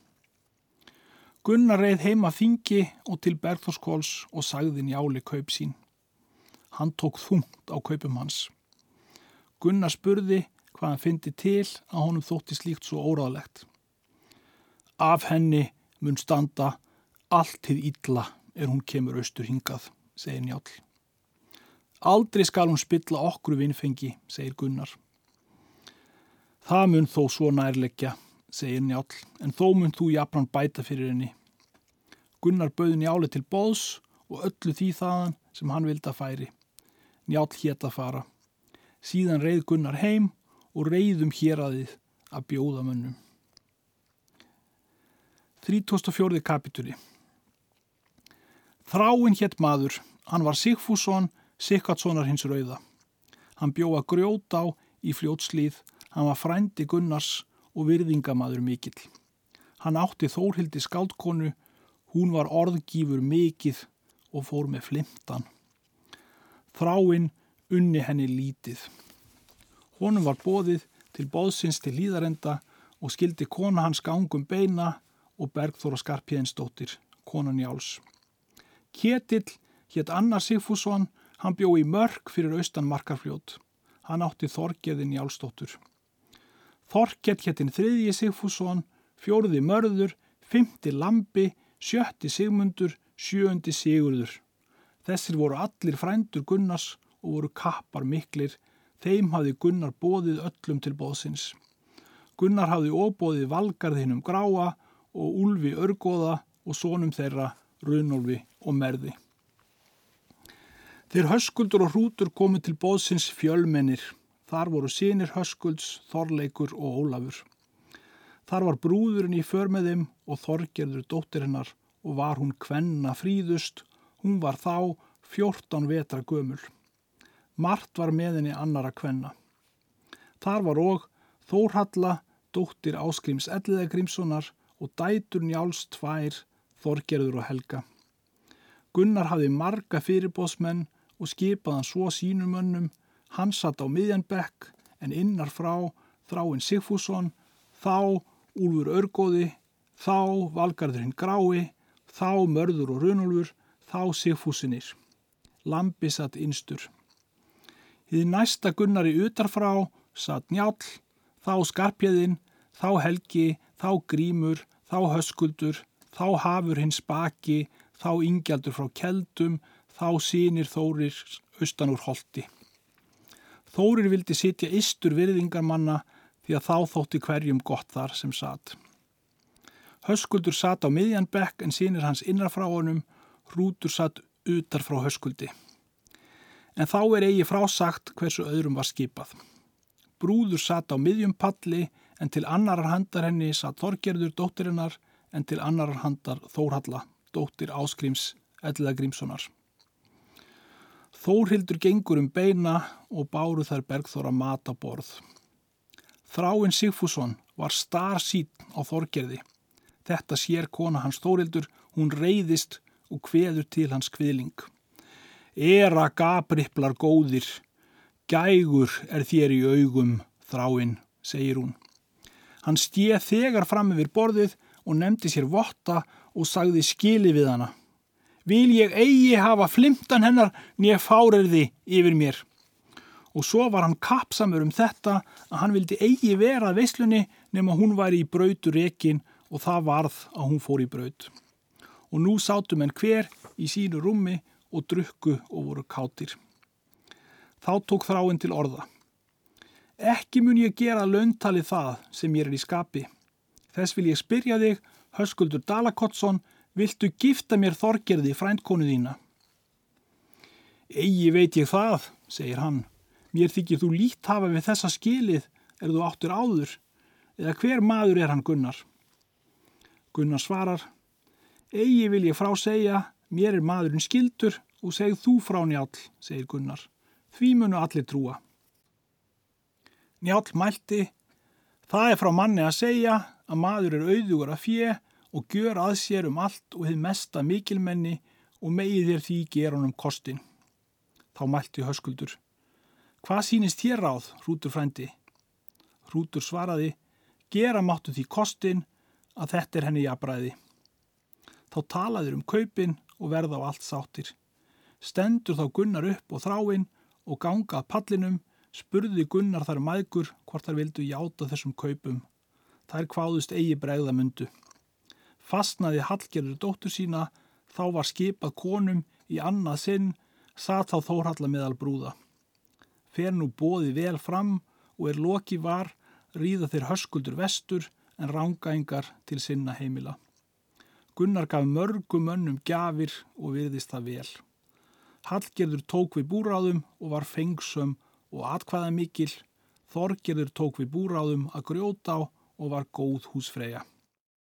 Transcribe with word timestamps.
Gunnar 1.46 1.80
reið 1.80 2.02
heima 2.02 2.30
þingi 2.34 2.80
og 3.08 3.20
til 3.24 3.36
Bergþórskóls 3.38 4.26
og 4.32 4.44
sagði 4.44 4.84
njáli 4.84 5.22
kaup 5.22 5.52
sín. 5.54 5.74
Hann 6.76 6.92
tók 6.92 7.20
þungt 7.22 7.70
á 7.70 7.78
kaupum 7.78 8.18
hans. 8.18 8.48
Gunnar 9.62 9.90
spurði 9.94 10.44
hvað 10.74 10.90
hann 10.90 11.02
fyndi 11.02 11.32
til 11.32 11.64
að 11.88 12.04
honum 12.04 12.26
þótti 12.26 12.58
slíkt 12.58 12.86
svo 12.86 13.02
óráðlegt. 13.06 13.64
Af 14.98 15.28
henni 15.30 15.68
mun 16.00 16.18
standa 16.18 16.76
allt 17.30 17.62
til 17.62 17.78
ítla 17.86 18.26
er 18.54 18.66
hún 18.66 18.82
kemur 18.82 19.18
austur 19.18 19.46
hingað, 19.46 19.90
segir 20.18 20.42
Njál. 20.42 20.62
Aldrei 22.00 22.44
skal 22.46 22.70
hún 22.70 22.78
spilla 22.78 23.22
okkur 23.30 23.56
vinnfengi, 23.58 24.12
segir 24.30 24.54
Gunnar. 24.58 24.90
Það 26.66 26.86
mun 26.92 27.06
þó 27.10 27.22
svo 27.30 27.50
nærleggja, 27.54 28.14
segir 28.50 28.82
Njál, 28.82 29.06
en 29.40 29.52
þó 29.52 29.74
mun 29.76 29.92
þú 29.94 30.10
jafnan 30.14 30.48
bæta 30.52 30.84
fyrir 30.86 31.12
henni. 31.12 31.32
Gunnar 32.42 32.70
bauði 32.70 32.98
Njáli 33.00 33.28
til 33.28 33.42
bóðs 33.42 34.00
og 34.30 34.44
öllu 34.48 34.74
því 34.74 34.88
þaðan 34.98 35.36
sem 35.56 35.70
hann 35.74 35.88
vildi 35.88 36.10
að 36.10 36.18
færi. 36.18 36.50
Njál 37.28 37.48
hétt 37.60 37.84
að 37.84 37.96
fara. 37.96 38.22
Síðan 39.02 39.42
reið 39.42 39.64
Gunnar 39.68 39.98
heim 40.00 40.30
og 40.74 40.88
reyðum 40.92 41.32
hér 41.34 41.62
aðið 41.64 41.96
að 42.30 42.46
bjóða 42.52 42.84
mönnum. 42.86 43.16
34. 45.68 46.40
kapitúri 46.40 46.94
Þráinn 48.88 49.36
hétt 49.36 49.58
maður, 49.60 49.98
hann 50.32 50.46
var 50.46 50.56
Sigfússon, 50.56 51.28
Sikkatssonar 51.60 52.24
hins 52.24 52.46
rauða. 52.48 52.78
Hann 53.60 53.74
bjóða 53.76 54.00
grjót 54.08 54.54
á 54.56 54.64
í 55.04 55.12
fljótslíð, 55.12 55.76
hann 56.14 56.30
var 56.30 56.38
frændi 56.40 56.86
Gunnars 56.88 57.42
og 57.78 57.86
virðingamaður 57.86 58.62
mikill. 58.64 58.98
Hann 59.84 59.96
átti 59.96 60.26
þórhildi 60.26 60.82
skáldkonu, 60.82 61.52
hún 62.14 62.32
var 62.34 62.50
orðgífur 62.50 63.22
mikill 63.22 63.78
og 64.34 64.48
fór 64.50 64.66
með 64.70 64.88
flimtan. 64.88 65.46
Þráinn 66.74 67.30
unni 67.70 68.02
henni 68.02 68.26
lítið. 68.26 68.80
Honum 69.98 70.26
var 70.26 70.38
bóðið 70.42 70.86
til 71.14 71.26
bóðsins 71.30 71.78
til 71.82 71.94
líðarenda 71.96 72.58
og 73.02 73.14
skildi 73.14 73.46
kona 73.46 73.86
hans 73.86 74.02
gangum 74.02 74.44
beina 74.46 74.96
og 75.38 75.52
Bergþóra 75.54 75.98
Skarpjænsdóttir, 75.98 76.98
konan 77.24 77.60
Jáls. 77.62 77.98
Ketill 78.92 79.46
hétt 79.94 80.10
Anna 80.10 80.40
Sigfússon, 80.42 81.06
hann 81.38 81.54
bjó 81.54 81.76
í 81.78 81.84
mörg 81.86 82.32
fyrir 82.32 82.56
austan 82.58 82.88
markarfljót. 82.90 83.58
Hann 84.08 84.24
átti 84.24 84.48
Þorgerðin 84.50 85.14
Jálsdóttur. 85.14 85.76
Þorgert 86.88 87.44
héttin 87.44 87.72
þriðji 87.74 88.14
Sigfússon, 88.16 88.84
fjóruði 89.20 89.60
mörður, 89.60 90.14
fymti 90.40 90.92
lambi, 90.92 91.50
sjötti 91.78 92.30
sigmundur, 92.32 92.94
sjöundi 93.16 93.74
sigurður. 93.74 94.30
Þessir 95.04 95.36
voru 95.40 95.58
allir 95.60 95.96
frændur 96.00 96.44
Gunnars 96.48 96.96
og 97.22 97.34
voru 97.34 97.52
kappar 97.52 98.04
miklir 98.08 98.56
Þeim 98.98 99.30
hafði 99.30 99.54
Gunnar 99.62 99.92
bóðið 100.02 100.40
öllum 100.42 100.80
til 100.82 100.94
bóðsins. 100.98 101.52
Gunnar 102.38 102.70
hafði 102.70 102.90
óbóðið 102.90 103.46
valgarðinum 103.52 104.22
gráa 104.26 104.72
og 105.14 105.38
úlfi 105.44 105.74
örgóða 105.78 106.40
og 106.66 106.74
sónum 106.74 107.12
þeirra 107.14 107.52
runolfi 107.86 108.40
og 108.66 108.74
merði. 108.74 109.14
Þeir 111.08 111.30
höskuldur 111.30 111.86
og 111.86 111.94
hrútur 111.94 112.32
komið 112.34 112.66
til 112.66 112.74
bóðsins 112.82 113.28
fjölmennir. 113.32 114.02
Þar 114.48 114.70
voru 114.72 114.88
sínir 114.88 115.34
höskulds, 115.34 116.00
þorleikur 116.08 116.72
og 116.76 117.02
ólafur. 117.02 117.42
Þar 118.48 118.64
var 118.70 118.80
brúðurinn 118.80 119.36
í 119.36 119.44
förmeðim 119.44 120.06
og 120.24 120.40
þorgerður 120.40 121.04
dóttirinnar 121.12 121.74
og 122.04 122.16
var 122.16 122.40
hún 122.40 122.54
kvenna 122.56 123.12
fríðust. 123.18 123.84
Hún 124.24 124.40
var 124.40 124.56
þá 124.56 124.96
fjórtán 125.20 125.88
vetra 125.90 126.24
gömul. 126.24 126.60
Mart 127.56 127.90
var 127.98 128.14
með 128.14 128.40
henni 128.40 128.54
annara 128.56 128.94
kvenna. 128.94 129.34
Þar 130.40 130.64
var 130.70 130.80
og 130.80 131.08
Þórhalla, 131.48 132.18
dóttir 132.52 132.96
Áskrims 133.00 133.46
Elliða 133.48 133.86
Grímssonar 133.88 134.50
og 134.84 134.90
dætur 135.00 135.44
Njáls 135.44 135.86
tvær, 135.94 136.34
Þorgerður 136.82 137.38
og 137.40 137.46
Helga. 137.48 137.80
Gunnar 138.92 139.30
hafði 139.30 139.48
marga 139.52 140.00
fyrirbóðsmenn 140.04 140.84
og 141.18 141.30
skipaðan 141.32 141.86
svo 141.88 142.10
sínumönnum, 142.12 142.90
hann 143.36 143.52
satt 143.52 143.82
á 143.82 143.86
miðjanbekk 143.86 144.70
en 145.04 145.12
innar 145.12 145.50
frá 145.52 145.90
þráinn 146.28 146.62
Sigfússon, 146.64 147.32
þá 147.82 148.22
Úlfur 148.58 148.90
Örgóði, 148.98 149.52
þá 149.94 150.50
Valgarðurinn 150.56 151.14
Grái, 151.16 151.70
þá 152.10 152.46
Mörður 152.50 152.94
og 152.96 153.02
Runulfur, 153.04 153.52
þá 153.88 154.12
Sigfúsinir. 154.14 154.94
Lambi 155.64 156.10
satt 156.10 156.36
innstur. 156.36 156.88
Hið 158.08 158.24
næsta 158.32 158.72
Gunnari 158.72 159.14
utarfrá 159.20 159.88
satt 160.16 160.48
njál, 160.50 160.74
þá 161.44 161.54
skarpjeðinn, 161.70 162.38
þá 162.74 162.90
helgi, 163.04 163.58
þá 163.78 163.90
grímur, 164.10 164.64
þá 164.90 164.98
höskuldur, 165.14 165.82
þá 166.16 166.26
hafur 166.44 166.80
hins 166.80 167.00
baki, 167.04 167.66
þá 168.00 168.10
ingjaldur 168.24 168.74
frá 168.74 168.88
keldum, 168.94 169.58
þá 169.92 170.18
sínir 170.22 170.68
þórir 170.70 171.14
austan 171.60 171.92
úr 171.94 172.02
holti. 172.06 172.46
Þórir 173.74 174.08
vildi 174.12 174.34
sitja 174.34 174.68
istur 174.68 175.14
virðingarmanna 175.16 176.00
því 176.46 176.58
að 176.58 176.66
þá 176.68 176.76
þótti 176.94 177.22
hverjum 177.26 177.62
gott 177.64 177.88
þar 177.92 178.16
sem 178.16 178.32
satt. 178.32 178.74
Höskuldur 180.08 180.56
satt 180.56 180.86
á 180.86 180.88
miðjan 180.88 181.28
bekk 181.28 181.66
en 181.66 181.74
sínir 181.74 182.06
hans 182.06 182.24
innra 182.24 182.48
frá 182.48 182.64
honum, 182.66 183.02
hrútur 183.52 183.92
satt 183.92 184.22
utar 184.48 184.84
frá 184.84 185.02
höskuldi 185.04 185.50
en 186.78 186.86
þá 186.86 187.00
er 187.18 187.26
eigi 187.28 187.46
frásagt 187.46 188.12
hversu 188.18 188.46
öðrum 188.46 188.78
var 188.78 188.86
skipað. 188.86 189.34
Brúður 190.22 190.62
satt 190.62 190.94
á 190.94 190.96
miðjum 190.98 191.34
palli 191.34 191.88
en 192.22 192.30
til 192.30 192.46
annarar 192.46 192.90
handar 192.92 193.28
henni 193.28 193.50
satt 193.54 193.82
Þorgerður 193.82 194.34
dóttirinnar 194.38 194.98
en 195.34 195.44
til 195.44 195.60
annarar 195.62 196.02
handar 196.04 196.42
Þórhalla, 196.54 197.04
dóttir 197.34 197.74
Áskrims 197.74 198.32
Elliða 198.62 198.94
Þórhildur 201.18 201.80
gengur 201.82 202.20
um 202.20 202.28
beina 202.30 202.76
og 203.10 203.26
báru 203.32 203.64
þær 203.66 203.82
Bergþóra 203.90 204.30
mat 204.30 204.70
á 204.70 204.72
borð. 204.72 205.08
Þráinn 206.30 206.74
Sigfússon 206.74 207.34
var 207.58 207.74
star 207.74 208.22
sín 208.22 208.46
á 208.70 208.86
Þorgerði. 208.86 209.40
Þetta 210.06 210.38
sér 210.38 210.68
kona 210.70 211.02
hans 211.02 211.18
Þórhildur, 211.18 211.66
hún 211.96 212.12
reyðist 212.14 212.78
og 213.10 213.22
kveður 213.26 213.66
til 213.66 213.88
hans 213.90 214.12
kviðling. 214.14 214.54
Era 215.58 216.06
gabripplar 216.14 216.94
góðir, 216.94 217.48
gægur 218.30 218.92
er 219.10 219.26
þér 219.26 219.56
í 219.56 219.60
augum, 219.66 220.20
þráinn, 220.46 220.98
segir 221.18 221.58
hún. 221.58 221.74
Hann 222.62 222.78
stíð 222.78 223.18
þegar 223.24 223.66
fram 223.66 223.90
yfir 223.96 224.12
borðið 224.14 224.54
og 224.86 225.00
nefndi 225.00 225.32
sér 225.32 225.50
votta 225.50 226.04
og 226.38 226.46
sagði 226.46 226.84
skili 226.86 227.34
við 227.34 227.50
hana. 227.50 227.72
Vil 228.48 228.70
ég 228.74 228.94
eigi 228.96 229.36
hafa 229.36 229.68
flimtan 229.70 230.24
hennar 230.26 230.52
nýja 230.80 230.98
fáriði 231.02 231.68
yfir 231.86 232.16
mér. 232.16 232.36
Og 233.36 233.44
svo 233.44 233.68
var 233.70 233.84
hann 233.84 233.98
kapsamur 234.02 234.64
um 234.64 234.72
þetta 234.74 235.20
að 235.50 235.58
hann 235.60 235.74
vildi 235.76 235.98
eigi 236.02 236.34
vera 236.40 236.70
að 236.70 236.80
veislunni 236.80 237.26
nema 237.54 237.76
hún 237.78 237.96
væri 237.98 238.22
í 238.24 238.28
brautu 238.28 238.72
rekin 238.74 239.20
og 239.52 239.62
það 239.64 239.86
varð 239.88 240.18
að 240.34 240.48
hún 240.48 240.62
fór 240.64 240.82
í 240.82 240.90
braut. 240.90 241.28
Og 242.12 242.22
nú 242.24 242.38
sátum 242.40 242.82
henn 242.82 242.94
hver 242.96 243.28
í 243.60 243.68
sínu 243.68 244.00
rúmi 244.00 244.38
og 244.72 244.86
drukku 244.88 245.36
og 245.50 245.70
voru 245.70 245.84
kátir. 245.84 246.34
Þá 247.64 247.72
tók 247.84 248.06
þráinn 248.08 248.40
til 248.40 248.54
orða. 248.54 248.86
Ekki 249.98 250.42
mun 250.44 250.60
ég 250.60 250.76
gera 250.78 251.06
löntali 251.08 251.64
það 251.66 251.96
sem 252.14 252.34
ég 252.38 252.46
er 252.46 252.54
í 252.54 252.60
skapi. 252.62 253.04
Þess 253.74 253.96
vil 253.96 254.10
ég 254.12 254.20
spyrja 254.20 254.58
þig, 254.62 254.78
höskuldur 255.18 255.64
Dalakottsson, 255.66 256.40
viltu 256.78 257.10
gifta 257.20 257.58
mér 257.60 257.76
þorgerði 257.78 258.34
frændkonu 258.36 258.86
þína? 258.88 259.14
Egi 260.88 261.30
veit 261.34 261.56
ég 261.58 261.68
það, 261.68 262.06
segir 262.32 262.62
hann. 262.62 262.84
Mér 263.36 263.52
þykir 263.52 263.82
þú 263.82 263.90
lít 263.92 264.30
hafa 264.30 264.48
við 264.48 264.64
þessa 264.70 264.90
skilið 264.92 265.48
er 265.82 265.90
þú 265.92 266.04
áttur 266.06 266.32
áður, 266.32 266.70
eða 267.38 267.56
hver 267.60 267.82
maður 267.84 268.22
er 268.22 268.32
hann 268.32 268.44
Gunnar? 268.46 268.78
Gunnar 270.16 270.42
svarar, 270.42 270.86
Egi 271.68 272.08
vil 272.08 272.24
ég 272.30 272.36
frá 272.36 272.48
segja, 272.56 273.02
mér 273.28 273.58
er 273.58 273.64
maðurinn 273.64 274.00
skildur 274.00 274.54
og 274.80 274.94
segð 274.96 275.18
þú 275.20 275.34
frá 275.44 275.58
njál, 275.68 275.90
segir 276.16 276.46
Gunnar. 276.48 276.80
Því 277.36 277.50
munu 277.60 277.76
allir 277.76 278.06
trúa. 278.08 278.38
Njál 280.24 280.48
mælti, 280.56 281.02
það 281.92 282.12
er 282.14 282.20
frá 282.22 282.30
manni 282.32 282.64
að 282.64 282.78
segja 282.78 283.18
að 283.44 283.60
maður 283.60 283.98
er 283.98 284.08
auðugur 284.08 284.54
að 284.54 284.62
fjö 284.64 284.94
og 285.32 285.46
gjör 285.52 285.76
að 285.76 285.94
sér 286.00 286.28
um 286.28 286.38
allt 286.40 286.76
og 286.76 286.86
hefð 286.88 287.00
mesta 287.04 287.42
mikilmenni 287.44 288.18
og 288.62 288.72
megið 288.74 289.10
þér 289.10 289.24
því 289.26 289.38
gera 289.54 289.76
honum 289.76 289.92
kostin. 289.92 290.40
Þá 291.36 291.42
mælti 291.52 291.84
höskuldur. 291.86 292.32
Hvað 293.22 293.44
sínist 293.44 293.82
þér 293.82 294.02
ráð, 294.02 294.30
hrútur 294.42 294.72
frændi? 294.72 295.08
Hrútur 296.08 296.42
svaraði, 296.42 296.94
gera 297.50 297.82
máttu 297.84 298.14
því 298.14 298.24
kostin 298.24 298.84
að 299.36 299.54
þetta 299.54 299.78
er 299.78 299.86
henni 299.88 300.04
jafnbræði. 300.06 300.52
Þá 301.68 301.78
talaður 301.94 302.38
um 302.38 302.44
kaupin 302.48 302.96
og 303.18 303.32
verða 303.34 303.60
á 303.60 303.68
allt 303.68 303.84
sáttir. 303.84 304.32
Stendur 304.98 305.58
þá 305.58 305.66
Gunnar 305.74 306.06
upp 306.08 306.32
og 306.34 306.42
þráinn 306.42 306.86
og 307.28 307.38
gangað 307.42 307.86
pallinum, 307.92 308.40
spurði 308.72 309.26
Gunnar 309.28 309.66
þar 309.68 309.82
maðgur 309.84 310.32
hvort 310.48 310.64
þar 310.66 310.78
vildu 310.80 311.04
játa 311.04 311.46
þessum 311.50 311.74
kaupum. 311.76 312.22
Þær 312.88 313.06
kváðust 313.12 313.52
eigi 313.52 313.76
bregða 313.76 314.14
mundu. 314.16 314.48
Fastnaði 315.48 316.02
Hallgerður 316.04 316.58
dóttur 316.60 316.92
sína, 316.92 317.28
þá 317.72 317.84
var 317.96 318.08
skipað 318.08 318.56
konum 318.60 319.04
í 319.32 319.38
annað 319.40 319.78
sinn, 319.84 320.08
satt 320.56 320.92
þá 320.92 320.98
Þórhalla 321.06 321.48
meðal 321.48 321.76
brúða. 321.78 322.12
Fer 323.14 323.32
nú 323.32 323.48
bóði 323.48 323.94
vel 323.96 324.18
fram 324.20 324.58
og 324.98 325.08
er 325.12 325.20
loki 325.22 325.56
var, 325.62 325.94
ríða 326.36 326.68
þeir 326.68 326.88
höskuldur 326.90 327.38
vestur 327.38 327.88
en 328.18 328.32
rángaengar 328.34 329.08
til 329.26 329.40
sinna 329.40 329.72
heimila. 329.78 330.18
Gunnar 331.16 331.48
gaf 331.50 331.64
mörgum 331.64 332.28
önnum 332.30 332.60
gafir 332.68 333.14
og 333.38 333.56
virðist 333.56 333.94
það 333.94 334.10
vel. 334.12 334.28
Hallgerður 335.26 335.82
tók 335.90 336.18
við 336.18 336.28
búráðum 336.30 336.84
og 337.00 337.14
var 337.16 337.26
fengsum 337.26 337.96
og 338.30 338.44
atkvæða 338.52 338.92
mikil. 338.94 339.32
Þorgerður 339.88 340.52
tók 340.52 340.82
við 340.82 340.92
búráðum 340.92 341.48
að 341.56 341.70
grjóta 341.72 342.20
á 342.20 342.28
og 342.28 342.66
var 342.74 342.84
góð 342.92 343.30
húsfreyja. 343.32 343.82